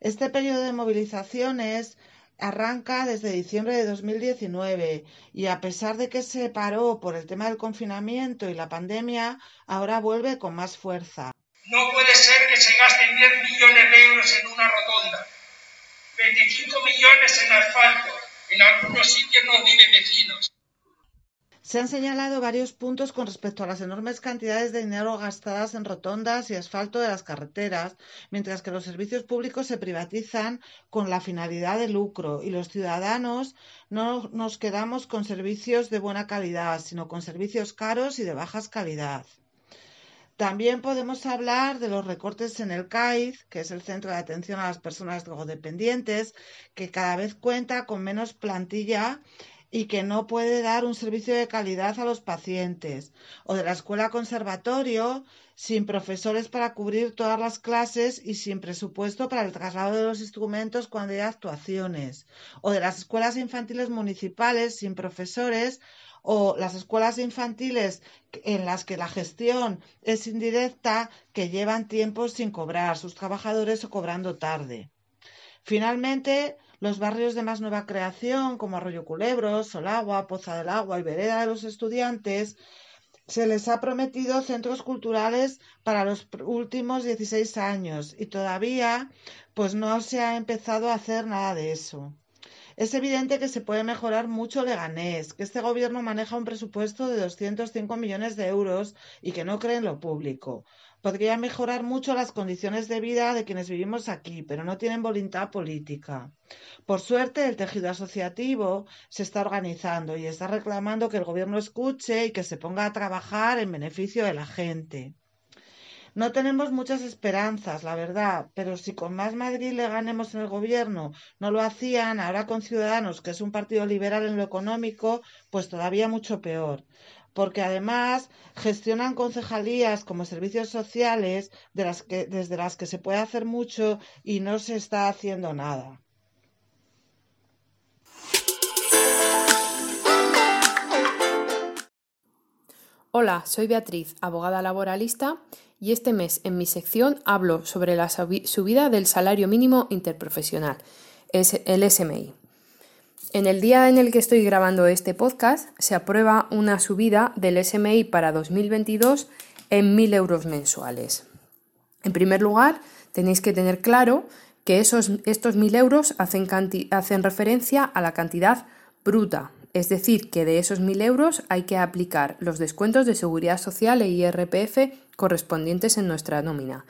Este 0.00 0.30
periodo 0.30 0.62
de 0.62 0.72
movilizaciones 0.72 1.98
arranca 2.38 3.04
desde 3.04 3.32
diciembre 3.32 3.76
de 3.76 3.86
2019 3.86 5.04
y 5.32 5.46
a 5.46 5.60
pesar 5.60 5.96
de 5.96 6.08
que 6.08 6.22
se 6.22 6.48
paró 6.50 7.00
por 7.00 7.16
el 7.16 7.26
tema 7.26 7.46
del 7.48 7.56
confinamiento 7.56 8.48
y 8.48 8.54
la 8.54 8.68
pandemia, 8.68 9.38
ahora 9.66 10.00
vuelve 10.00 10.38
con 10.38 10.54
más 10.54 10.76
fuerza. 10.76 11.32
No 11.66 11.90
puede 11.92 12.14
ser 12.14 12.48
que 12.48 12.56
se 12.56 12.74
gasten 12.78 13.16
10 13.16 13.30
millones 13.50 13.90
de 13.90 14.04
euros 14.04 14.38
en 14.40 14.46
una 14.46 14.68
rotonda 14.68 15.26
25 16.18 16.82
millones 16.82 17.42
en 17.42 17.52
asfalto. 17.52 18.20
En 18.50 18.62
algunos 18.62 19.12
sitios 19.12 19.44
no 19.44 19.64
viven 19.64 19.92
vecinos. 19.92 20.47
Se 21.68 21.78
han 21.78 21.88
señalado 21.88 22.40
varios 22.40 22.72
puntos 22.72 23.12
con 23.12 23.26
respecto 23.26 23.62
a 23.62 23.66
las 23.66 23.82
enormes 23.82 24.22
cantidades 24.22 24.72
de 24.72 24.80
dinero 24.80 25.18
gastadas 25.18 25.74
en 25.74 25.84
rotondas 25.84 26.50
y 26.50 26.54
asfalto 26.54 26.98
de 26.98 27.08
las 27.08 27.22
carreteras, 27.22 27.98
mientras 28.30 28.62
que 28.62 28.70
los 28.70 28.84
servicios 28.84 29.24
públicos 29.24 29.66
se 29.66 29.76
privatizan 29.76 30.62
con 30.88 31.10
la 31.10 31.20
finalidad 31.20 31.78
de 31.78 31.90
lucro 31.90 32.42
y 32.42 32.48
los 32.48 32.70
ciudadanos 32.70 33.54
no 33.90 34.30
nos 34.32 34.56
quedamos 34.56 35.06
con 35.06 35.26
servicios 35.26 35.90
de 35.90 35.98
buena 35.98 36.26
calidad, 36.26 36.80
sino 36.80 37.06
con 37.06 37.20
servicios 37.20 37.74
caros 37.74 38.18
y 38.18 38.22
de 38.22 38.32
bajas 38.32 38.70
calidad. 38.70 39.26
También 40.38 40.80
podemos 40.80 41.26
hablar 41.26 41.80
de 41.80 41.88
los 41.88 42.06
recortes 42.06 42.60
en 42.60 42.70
el 42.70 42.88
CAIZ, 42.88 43.44
que 43.50 43.60
es 43.60 43.72
el 43.72 43.82
Centro 43.82 44.10
de 44.10 44.16
Atención 44.16 44.58
a 44.58 44.68
las 44.68 44.78
Personas 44.78 45.24
Drogodependientes, 45.24 46.34
que 46.74 46.90
cada 46.90 47.16
vez 47.16 47.34
cuenta 47.34 47.84
con 47.84 48.02
menos 48.02 48.32
plantilla 48.32 49.20
y 49.70 49.84
que 49.86 50.02
no 50.02 50.26
puede 50.26 50.62
dar 50.62 50.84
un 50.84 50.94
servicio 50.94 51.34
de 51.34 51.48
calidad 51.48 51.98
a 51.98 52.04
los 52.04 52.20
pacientes, 52.20 53.12
o 53.44 53.54
de 53.54 53.64
la 53.64 53.72
escuela 53.72 54.08
conservatorio, 54.10 55.24
sin 55.54 55.86
profesores 55.86 56.48
para 56.48 56.72
cubrir 56.72 57.14
todas 57.14 57.38
las 57.38 57.58
clases 57.58 58.22
y 58.24 58.34
sin 58.34 58.60
presupuesto 58.60 59.28
para 59.28 59.44
el 59.44 59.52
traslado 59.52 59.96
de 59.96 60.04
los 60.04 60.20
instrumentos 60.20 60.88
cuando 60.88 61.12
hay 61.12 61.20
actuaciones, 61.20 62.26
o 62.62 62.70
de 62.70 62.80
las 62.80 62.98
escuelas 62.98 63.36
infantiles 63.36 63.90
municipales 63.90 64.76
sin 64.76 64.94
profesores 64.94 65.80
o 66.22 66.56
las 66.58 66.74
escuelas 66.74 67.18
infantiles 67.18 68.02
en 68.44 68.64
las 68.64 68.84
que 68.84 68.96
la 68.96 69.08
gestión 69.08 69.82
es 70.02 70.26
indirecta, 70.26 71.10
que 71.32 71.48
llevan 71.48 71.88
tiempo 71.88 72.28
sin 72.28 72.50
cobrar, 72.50 72.98
sus 72.98 73.14
trabajadores 73.14 73.84
o 73.84 73.90
cobrando 73.90 74.36
tarde. 74.36 74.90
Finalmente, 75.62 76.56
los 76.80 76.98
barrios 76.98 77.34
de 77.34 77.42
más 77.42 77.60
nueva 77.60 77.86
creación, 77.86 78.58
como 78.58 78.76
Arroyo 78.76 79.04
Culebro, 79.04 79.64
Solagua, 79.64 80.26
Poza 80.26 80.56
del 80.56 80.68
Agua 80.68 81.00
y 81.00 81.02
Vereda 81.02 81.40
de 81.40 81.46
los 81.46 81.64
Estudiantes, 81.64 82.56
se 83.26 83.46
les 83.46 83.68
ha 83.68 83.80
prometido 83.80 84.40
centros 84.40 84.82
culturales 84.82 85.60
para 85.82 86.04
los 86.04 86.28
últimos 86.44 87.04
16 87.04 87.56
años 87.58 88.14
y 88.18 88.26
todavía 88.26 89.10
pues 89.54 89.74
no 89.74 90.00
se 90.00 90.20
ha 90.20 90.36
empezado 90.36 90.88
a 90.88 90.94
hacer 90.94 91.26
nada 91.26 91.54
de 91.54 91.72
eso. 91.72 92.14
Es 92.76 92.94
evidente 92.94 93.40
que 93.40 93.48
se 93.48 93.60
puede 93.60 93.82
mejorar 93.82 94.28
mucho 94.28 94.64
Leganés, 94.64 95.34
que 95.34 95.42
este 95.42 95.60
gobierno 95.60 96.00
maneja 96.00 96.36
un 96.36 96.44
presupuesto 96.44 97.08
de 97.08 97.20
205 97.20 97.96
millones 97.96 98.36
de 98.36 98.46
euros 98.46 98.94
y 99.20 99.32
que 99.32 99.44
no 99.44 99.58
cree 99.58 99.76
en 99.76 99.84
lo 99.84 99.98
público. 99.98 100.64
Podría 101.00 101.36
mejorar 101.36 101.84
mucho 101.84 102.12
las 102.14 102.32
condiciones 102.32 102.88
de 102.88 103.00
vida 103.00 103.32
de 103.32 103.44
quienes 103.44 103.70
vivimos 103.70 104.08
aquí, 104.08 104.42
pero 104.42 104.64
no 104.64 104.78
tienen 104.78 105.02
voluntad 105.02 105.50
política. 105.50 106.32
Por 106.86 107.00
suerte, 107.00 107.46
el 107.46 107.56
tejido 107.56 107.90
asociativo 107.90 108.86
se 109.08 109.22
está 109.22 109.42
organizando 109.42 110.16
y 110.16 110.26
está 110.26 110.48
reclamando 110.48 111.08
que 111.08 111.18
el 111.18 111.24
gobierno 111.24 111.56
escuche 111.56 112.26
y 112.26 112.32
que 112.32 112.42
se 112.42 112.56
ponga 112.56 112.84
a 112.84 112.92
trabajar 112.92 113.60
en 113.60 113.70
beneficio 113.70 114.24
de 114.24 114.34
la 114.34 114.46
gente. 114.46 115.14
No 116.14 116.32
tenemos 116.32 116.72
muchas 116.72 117.02
esperanzas, 117.02 117.84
la 117.84 117.94
verdad, 117.94 118.50
pero 118.54 118.76
si 118.76 118.92
con 118.92 119.14
Más 119.14 119.34
Madrid 119.34 119.72
le 119.72 119.88
ganemos 119.88 120.34
en 120.34 120.40
el 120.40 120.48
gobierno 120.48 121.12
no 121.38 121.52
lo 121.52 121.60
hacían, 121.60 122.18
ahora 122.18 122.44
con 122.44 122.60
Ciudadanos, 122.60 123.20
que 123.20 123.30
es 123.30 123.40
un 123.40 123.52
partido 123.52 123.86
liberal 123.86 124.26
en 124.26 124.36
lo 124.36 124.42
económico, 124.42 125.22
pues 125.48 125.68
todavía 125.68 126.08
mucho 126.08 126.40
peor. 126.40 126.84
Porque 127.38 127.62
además 127.62 128.30
gestionan 128.56 129.14
concejalías 129.14 130.04
como 130.04 130.24
servicios 130.24 130.70
sociales 130.70 131.52
de 131.72 131.84
las 131.84 132.02
que, 132.02 132.26
desde 132.26 132.56
las 132.56 132.74
que 132.74 132.86
se 132.86 132.98
puede 132.98 133.18
hacer 133.18 133.44
mucho 133.44 134.00
y 134.24 134.40
no 134.40 134.58
se 134.58 134.74
está 134.74 135.08
haciendo 135.08 135.54
nada. 135.54 136.00
Hola, 143.12 143.44
soy 143.46 143.68
Beatriz, 143.68 144.16
abogada 144.20 144.60
laboralista, 144.60 145.36
y 145.78 145.92
este 145.92 146.12
mes 146.12 146.40
en 146.42 146.58
mi 146.58 146.66
sección 146.66 147.22
hablo 147.24 147.64
sobre 147.64 147.94
la 147.94 148.08
subida 148.08 148.90
del 148.90 149.06
salario 149.06 149.46
mínimo 149.46 149.86
interprofesional, 149.90 150.78
el 151.32 151.88
SMI. 151.88 152.34
En 153.32 153.46
el 153.46 153.60
día 153.60 153.88
en 153.88 153.98
el 153.98 154.10
que 154.10 154.18
estoy 154.18 154.42
grabando 154.44 154.86
este 154.86 155.14
podcast 155.14 155.70
se 155.78 155.94
aprueba 155.94 156.48
una 156.50 156.78
subida 156.78 157.32
del 157.36 157.62
SMI 157.62 158.04
para 158.04 158.32
2022 158.32 159.28
en 159.70 159.96
1.000 159.96 160.14
euros 160.14 160.46
mensuales. 160.46 161.26
En 162.04 162.12
primer 162.12 162.40
lugar, 162.40 162.80
tenéis 163.12 163.40
que 163.40 163.52
tener 163.52 163.80
claro 163.80 164.26
que 164.64 164.80
esos, 164.80 165.10
estos 165.26 165.56
1.000 165.56 165.76
euros 165.76 166.14
hacen, 166.18 166.48
hacen 166.90 167.22
referencia 167.22 167.84
a 167.84 168.00
la 168.00 168.12
cantidad 168.12 168.66
bruta 169.04 169.50
es 169.72 169.88
decir, 169.88 170.30
que 170.30 170.44
de 170.44 170.58
esos 170.58 170.80
1.000 170.80 171.02
euros 171.02 171.42
hay 171.48 171.62
que 171.62 171.76
aplicar 171.76 172.36
los 172.40 172.58
descuentos 172.58 173.06
de 173.06 173.14
seguridad 173.14 173.58
social 173.58 174.02
e 174.02 174.08
IRPF 174.08 174.92
correspondientes 175.16 175.98
en 175.98 176.08
nuestra 176.08 176.42
nómina. 176.42 176.84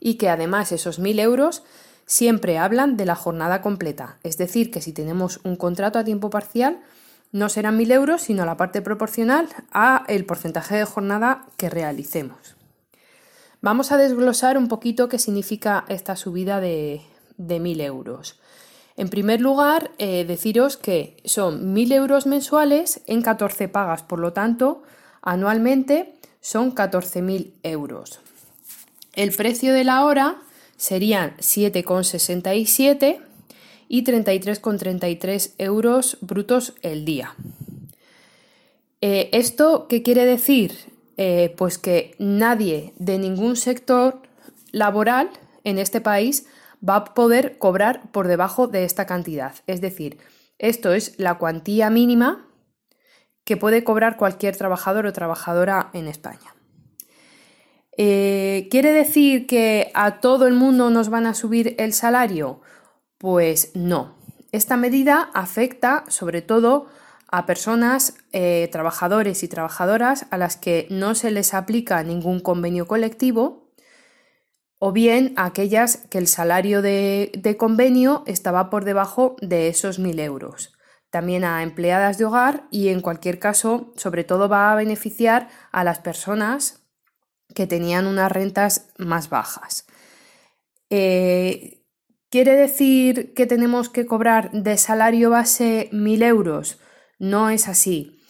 Y 0.00 0.14
que 0.14 0.28
además 0.28 0.70
esos 0.72 1.00
1.000 1.00 1.20
euros 1.20 1.62
siempre 2.08 2.56
hablan 2.56 2.96
de 2.96 3.04
la 3.04 3.14
jornada 3.14 3.60
completa. 3.60 4.16
Es 4.22 4.38
decir, 4.38 4.70
que 4.70 4.80
si 4.80 4.92
tenemos 4.92 5.40
un 5.44 5.56
contrato 5.56 5.98
a 5.98 6.04
tiempo 6.04 6.30
parcial, 6.30 6.80
no 7.32 7.50
serán 7.50 7.78
1.000 7.78 7.92
euros, 7.92 8.22
sino 8.22 8.46
la 8.46 8.56
parte 8.56 8.80
proporcional 8.80 9.46
a 9.72 10.04
el 10.08 10.24
porcentaje 10.24 10.76
de 10.76 10.86
jornada 10.86 11.46
que 11.58 11.68
realicemos. 11.68 12.56
Vamos 13.60 13.92
a 13.92 13.98
desglosar 13.98 14.56
un 14.56 14.68
poquito 14.68 15.10
qué 15.10 15.18
significa 15.18 15.84
esta 15.88 16.16
subida 16.16 16.60
de, 16.60 17.02
de 17.36 17.60
1.000 17.60 17.82
euros. 17.82 18.40
En 18.96 19.10
primer 19.10 19.42
lugar, 19.42 19.90
eh, 19.98 20.24
deciros 20.24 20.78
que 20.78 21.18
son 21.26 21.74
1.000 21.74 21.92
euros 21.92 22.26
mensuales 22.26 23.02
en 23.06 23.20
14 23.20 23.68
pagas, 23.68 24.02
por 24.02 24.18
lo 24.18 24.32
tanto, 24.32 24.82
anualmente 25.20 26.14
son 26.40 26.74
14.000 26.74 27.52
euros. 27.64 28.20
El 29.12 29.32
precio 29.32 29.74
de 29.74 29.84
la 29.84 30.06
hora 30.06 30.38
serían 30.78 31.36
7,67 31.36 33.20
y 33.88 34.04
33,33 34.04 35.52
euros 35.58 36.16
brutos 36.22 36.74
el 36.80 37.04
día. 37.04 37.34
Eh, 39.02 39.28
¿Esto 39.32 39.86
qué 39.88 40.02
quiere 40.02 40.24
decir? 40.24 40.72
Eh, 41.16 41.52
pues 41.58 41.78
que 41.78 42.14
nadie 42.18 42.94
de 42.96 43.18
ningún 43.18 43.56
sector 43.56 44.22
laboral 44.70 45.28
en 45.64 45.78
este 45.78 46.00
país 46.00 46.46
va 46.86 46.96
a 46.96 47.04
poder 47.14 47.58
cobrar 47.58 48.10
por 48.12 48.28
debajo 48.28 48.68
de 48.68 48.84
esta 48.84 49.04
cantidad. 49.04 49.54
Es 49.66 49.80
decir, 49.80 50.18
esto 50.58 50.92
es 50.92 51.18
la 51.18 51.38
cuantía 51.38 51.90
mínima 51.90 52.46
que 53.44 53.56
puede 53.56 53.82
cobrar 53.82 54.16
cualquier 54.16 54.56
trabajador 54.56 55.06
o 55.06 55.12
trabajadora 55.12 55.90
en 55.92 56.06
España. 56.06 56.54
Eh, 58.00 58.68
¿Quiere 58.70 58.92
decir 58.92 59.48
que 59.48 59.90
a 59.92 60.20
todo 60.20 60.46
el 60.46 60.54
mundo 60.54 60.88
nos 60.88 61.08
van 61.08 61.26
a 61.26 61.34
subir 61.34 61.74
el 61.78 61.92
salario? 61.92 62.60
Pues 63.18 63.72
no. 63.74 64.14
Esta 64.52 64.76
medida 64.76 65.30
afecta 65.34 66.04
sobre 66.06 66.40
todo 66.40 66.86
a 67.26 67.44
personas, 67.44 68.14
eh, 68.32 68.68
trabajadores 68.70 69.42
y 69.42 69.48
trabajadoras 69.48 70.26
a 70.30 70.38
las 70.38 70.56
que 70.56 70.86
no 70.90 71.16
se 71.16 71.32
les 71.32 71.52
aplica 71.54 72.04
ningún 72.04 72.38
convenio 72.38 72.86
colectivo 72.86 73.72
o 74.78 74.92
bien 74.92 75.34
a 75.36 75.46
aquellas 75.46 75.96
que 76.08 76.18
el 76.18 76.28
salario 76.28 76.82
de, 76.82 77.32
de 77.36 77.56
convenio 77.56 78.22
estaba 78.26 78.70
por 78.70 78.84
debajo 78.84 79.34
de 79.42 79.66
esos 79.66 79.98
1.000 79.98 80.20
euros. 80.20 80.72
También 81.10 81.42
a 81.42 81.64
empleadas 81.64 82.16
de 82.16 82.26
hogar 82.26 82.68
y 82.70 82.90
en 82.90 83.00
cualquier 83.00 83.40
caso, 83.40 83.92
sobre 83.96 84.22
todo 84.22 84.48
va 84.48 84.70
a 84.70 84.76
beneficiar 84.76 85.48
a 85.72 85.82
las 85.82 85.98
personas 85.98 86.87
que 87.54 87.66
tenían 87.66 88.06
unas 88.06 88.30
rentas 88.30 88.88
más 88.98 89.28
bajas. 89.30 89.86
Eh, 90.90 91.82
¿Quiere 92.30 92.54
decir 92.56 93.32
que 93.34 93.46
tenemos 93.46 93.88
que 93.88 94.06
cobrar 94.06 94.50
de 94.52 94.76
salario 94.76 95.30
base 95.30 95.88
1.000 95.92 96.22
euros? 96.24 96.78
No 97.18 97.48
es 97.48 97.68
así. 97.68 98.20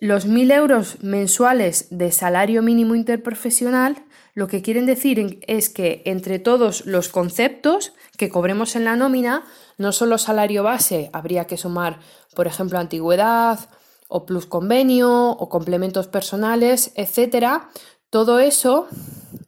Los 0.00 0.28
1.000 0.28 0.54
euros 0.54 1.02
mensuales 1.02 1.88
de 1.90 2.12
salario 2.12 2.62
mínimo 2.62 2.94
interprofesional 2.94 4.04
lo 4.38 4.46
que 4.46 4.62
quieren 4.62 4.86
decir 4.86 5.40
es 5.48 5.68
que 5.68 6.02
entre 6.04 6.38
todos 6.38 6.86
los 6.86 7.08
conceptos 7.08 7.92
que 8.16 8.28
cobremos 8.28 8.76
en 8.76 8.84
la 8.84 8.94
nómina, 8.94 9.44
no 9.78 9.90
solo 9.90 10.16
salario 10.16 10.62
base, 10.62 11.10
habría 11.12 11.48
que 11.48 11.56
sumar, 11.56 11.98
por 12.36 12.46
ejemplo, 12.46 12.78
antigüedad 12.78 13.58
o 14.06 14.26
plus 14.26 14.46
convenio 14.46 15.30
o 15.30 15.48
complementos 15.48 16.06
personales, 16.06 16.92
etcétera, 16.94 17.68
todo 18.10 18.38
eso, 18.40 18.88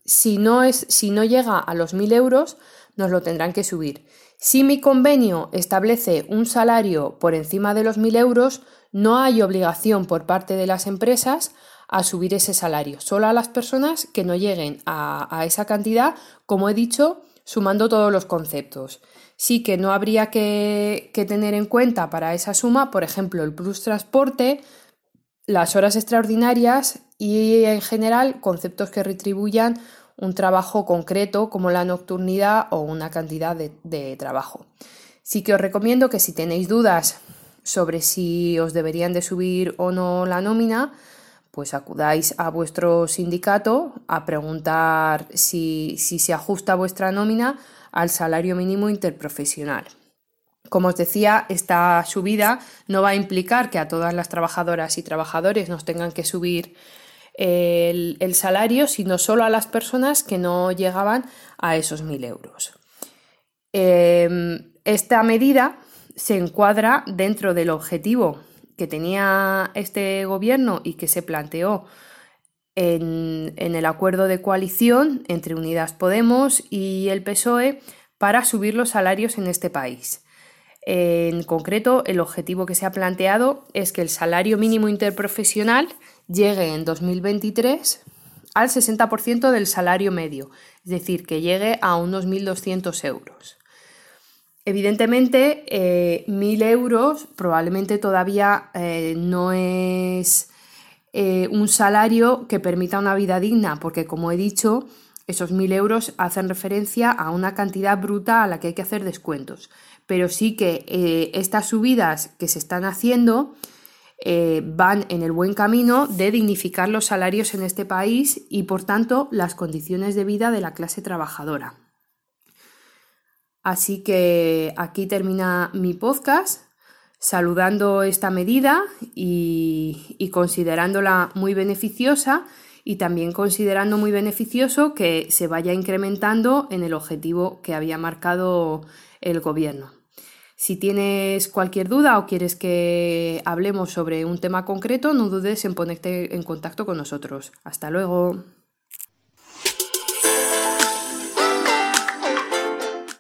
si 0.05 0.39
no, 0.39 0.63
es, 0.63 0.87
si 0.89 1.11
no 1.11 1.25
llega 1.25 1.59
a 1.59 1.75
los 1.75 1.95
1.000 1.95 2.13
euros, 2.13 2.57
nos 2.97 3.11
lo 3.11 3.23
tendrán 3.23 3.53
que 3.53 3.65
subir. 3.65 4.07
Si 4.39 4.65
mi 4.65 4.81
convenio 4.81 5.51
establece 5.53 6.27
un 6.29 6.47
salario 6.47 7.19
por 7.19 7.35
encima 7.35 7.75
de 7.75 7.85
los 7.85 7.99
1.000 7.99 8.17
euros, 8.17 8.63
no 8.93 9.19
hay 9.19 9.43
obligación 9.43 10.07
por 10.07 10.27
parte 10.27 10.57
de 10.57 10.67
las 10.67 10.87
empresas 10.87 11.53
a 11.89 12.05
subir 12.05 12.35
ese 12.35 12.55
salario, 12.55 13.01
solo 13.01 13.27
a 13.27 13.33
las 13.33 13.49
personas 13.49 14.07
que 14.13 14.25
no 14.25 14.37
lleguen 14.37 14.81
a, 14.87 15.45
esa 15.45 15.65
cantidad, 15.65 16.15
como 16.47 16.69
he 16.69 16.75
dicho, 16.75 17.23
sumando 17.45 17.89
todos 17.89 18.13
los 18.13 18.27
conceptos. 18.27 19.01
Sí 19.37 19.63
que 19.63 19.77
no 19.77 19.93
habría 19.93 20.31
que, 20.31 21.11
que 21.13 21.25
tener 21.25 21.55
en 21.55 21.67
cuenta 21.67 22.09
para 22.09 22.35
esa 22.35 22.55
suma, 22.55 22.91
por 22.91 23.03
ejemplo, 23.03 23.43
el 23.43 23.55
plus 23.55 23.83
transporte, 23.83 24.63
las 25.47 25.75
horas 25.75 25.97
extraordinarias 25.97 27.01
y 27.21 27.67
en 27.67 27.83
general 27.83 28.41
conceptos 28.41 28.89
que 28.89 29.03
retribuyan 29.03 29.79
un 30.17 30.35
trabajo 30.35 30.87
concreto 30.87 31.51
como 31.51 31.71
la 31.71 31.85
nocturnidad 31.85 32.67
o 32.71 32.81
una 32.81 33.11
cantidad 33.11 33.55
de, 33.55 34.17
trabajo. 34.17 34.65
Sí 35.23 35.43
que 35.43 35.53
os 35.53 35.61
recomiendo 35.61 36.09
que 36.09 36.19
si 36.19 36.33
tenéis 36.33 36.67
dudas 36.67 37.21
sobre 37.63 38.01
si 38.01 38.59
os 38.59 38.73
deberían 38.73 39.13
de 39.13 39.21
subir 39.21 39.75
o 39.77 39.93
no 39.93 40.25
la 40.25 40.41
nómina, 40.41 40.95
pues 41.51 41.75
acudáis 41.75 42.35
a 42.39 42.49
vuestro 42.49 43.07
sindicato 43.07 43.93
a 44.09 44.25
preguntar 44.25 45.27
si, 45.35 45.97
si 45.99 46.19
se 46.19 46.33
ajusta 46.33 46.75
vuestra 46.75 47.13
nómina 47.13 47.59
al 47.93 48.09
salario 48.09 48.57
mínimo 48.57 48.89
interprofesional. 48.89 49.85
Como 50.71 50.89
os 50.89 50.97
decía, 50.97 51.45
esta 51.51 52.03
subida 52.07 52.61
no 52.89 53.03
va 53.03 53.11
a 53.11 53.15
implicar 53.15 53.69
que 53.69 53.79
a 53.79 53.89
todas 53.89 54.15
las 54.15 54.31
trabajadoras 54.31 54.97
y 54.97 55.03
trabajadores 55.03 55.69
nos 55.69 55.85
tengan 55.85 56.13
que 56.13 56.25
subir 56.25 56.77
el, 57.41 58.35
salario, 58.35 58.87
sino 58.87 59.17
solo 59.17 59.45
a 59.45 59.51
las 59.51 59.67
personas 59.67 60.23
que 60.23 60.37
no 60.37 60.73
llegaban 60.73 61.25
a 61.59 61.77
esos 61.77 62.05
1.000 62.05 62.25
euros. 62.27 62.75
Em, 63.73 64.73
esta 64.85 65.23
medida 65.23 65.79
se 66.17 66.37
encuadra 66.37 67.03
dentro 67.07 67.55
del 67.55 67.71
objetivo 67.71 68.41
que 68.77 68.87
tenía 68.87 69.71
este 69.75 70.25
gobierno 70.27 70.83
y 70.85 70.95
que 70.95 71.09
se 71.09 71.23
planteó 71.23 71.87
en, 72.75 73.55
en, 73.57 73.75
el 73.75 73.87
acuerdo 73.87 74.27
de 74.27 74.43
coalición 74.43 75.25
entre 75.29 75.55
Unidas 75.55 75.93
Podemos 75.93 76.63
y 76.71 77.09
el 77.09 77.23
PSOE 77.23 77.81
para 78.19 78.45
subir 78.45 78.75
los 78.75 78.91
salarios 78.91 79.39
en 79.39 79.47
este 79.47 79.71
país. 79.71 80.25
En 80.83 81.43
concreto, 81.43 82.05
el 82.07 82.21
objetivo 82.21 82.65
que 82.65 82.75
se 82.75 82.87
ha 82.87 82.93
planteado 82.93 83.67
es 83.75 83.93
que 83.93 84.03
el 84.03 84.09
salario 84.09 84.57
mínimo 84.57 84.89
interprofesional 84.89 85.89
llegue 86.33 86.75
en 86.75 86.85
2023 86.85 88.03
al 88.55 88.69
60% 88.69 89.51
del 89.51 89.67
salario 89.67 90.11
medio, 90.11 90.51
es 90.85 90.91
decir, 90.91 91.27
que 91.27 91.41
llegue 91.41 91.79
a 91.83 91.97
unos 91.97 92.27
1.200 92.27 93.05
euros. 93.05 93.59
Evidentemente, 94.65 95.65
1.000 96.29 96.63
eh, 96.63 96.71
euros 96.71 97.27
probablemente 97.37 97.99
todavía 97.99 98.71
eh, 98.75 99.15
no 99.17 99.53
es 99.53 100.51
eh, 101.13 101.49
un 101.51 101.69
salario 101.69 102.47
que 102.47 102.61
permita 102.61 102.99
una 102.99 103.15
vida 103.15 103.41
digna, 103.41 103.81
porque 103.81 104.05
como 104.05 104.31
he 104.31 104.37
dicho, 104.37 104.87
esos 105.27 105.53
1.000 105.53 105.73
euros 105.73 106.15
hacen 106.19 106.49
referencia 106.49 107.11
a 107.11 107.31
una 107.31 107.55
cantidad 107.55 107.99
bruta 107.99 108.43
a 108.43 108.47
la 108.47 108.61
que 108.61 108.69
hay 108.69 108.75
que 108.75 108.83
hacer 108.83 109.05
descuentos. 109.05 109.71
Pero 110.07 110.29
sí 110.29 110.57
que 110.57 111.31
estas 111.35 111.69
subidas 111.69 112.31
que 112.37 112.49
se 112.49 112.59
están 112.59 112.85
haciendo 112.85 113.55
eh, 114.23 114.63
van 114.65 115.07
en 115.09 115.23
el 115.23 115.33
buen 115.33 115.55
camino 115.55 116.07
de 116.07 116.31
dignificar 116.31 116.91
los 116.91 117.07
salarios 117.07 117.55
en 117.55 117.63
este 117.63 117.87
país 117.87 118.47
y, 118.51 118.65
por 118.65 118.85
tanto, 118.85 119.29
las 119.31 119.55
condiciones 119.55 120.15
de 120.15 120.25
vida 120.25 120.51
de 120.51 120.61
la 120.61 120.75
clase 120.75 121.01
trabajadora. 121.01 121.75
Así 123.63 124.03
que 124.03 124.75
aquí 124.77 125.07
termina 125.07 125.71
mi 125.73 125.95
podcast, 125.95 126.65
saludando 127.19 128.03
esta 128.03 128.31
medida 128.31 128.83
y, 129.15 130.17
y 130.19 130.29
considerándola 130.31 131.31
muy 131.35 131.55
beneficiosa 131.55 132.47
y 132.85 132.97
también 132.97 133.33
considerando 133.33 133.99
muy 133.99 134.11
beneficioso 134.11 134.95
que 134.95 135.29
se 135.31 135.47
vaya 135.47 135.73
incrementando 135.73 136.69
en 136.71 136.83
el 136.83 136.95
objetivo 136.95 137.61
que 137.63 137.75
había 137.75 137.99
marcado 137.99 138.87
el 139.21 139.41
gobierno. 139.41 140.00
Si 140.61 140.77
tienes 140.77 141.49
cualquier 141.49 141.89
duda 141.89 142.19
o 142.19 142.27
quieres 142.27 142.55
que 142.55 143.41
hablemos 143.47 143.93
sobre 143.93 144.27
un 144.27 144.37
tema 144.37 144.67
concreto, 144.67 145.15
no 145.15 145.31
dudes 145.31 145.65
en 145.65 145.75
ponerte 145.75 146.37
en 146.37 146.43
contacto 146.43 146.85
con 146.85 146.99
nosotros. 146.99 147.53
Hasta 147.65 147.89
luego. 147.89 148.45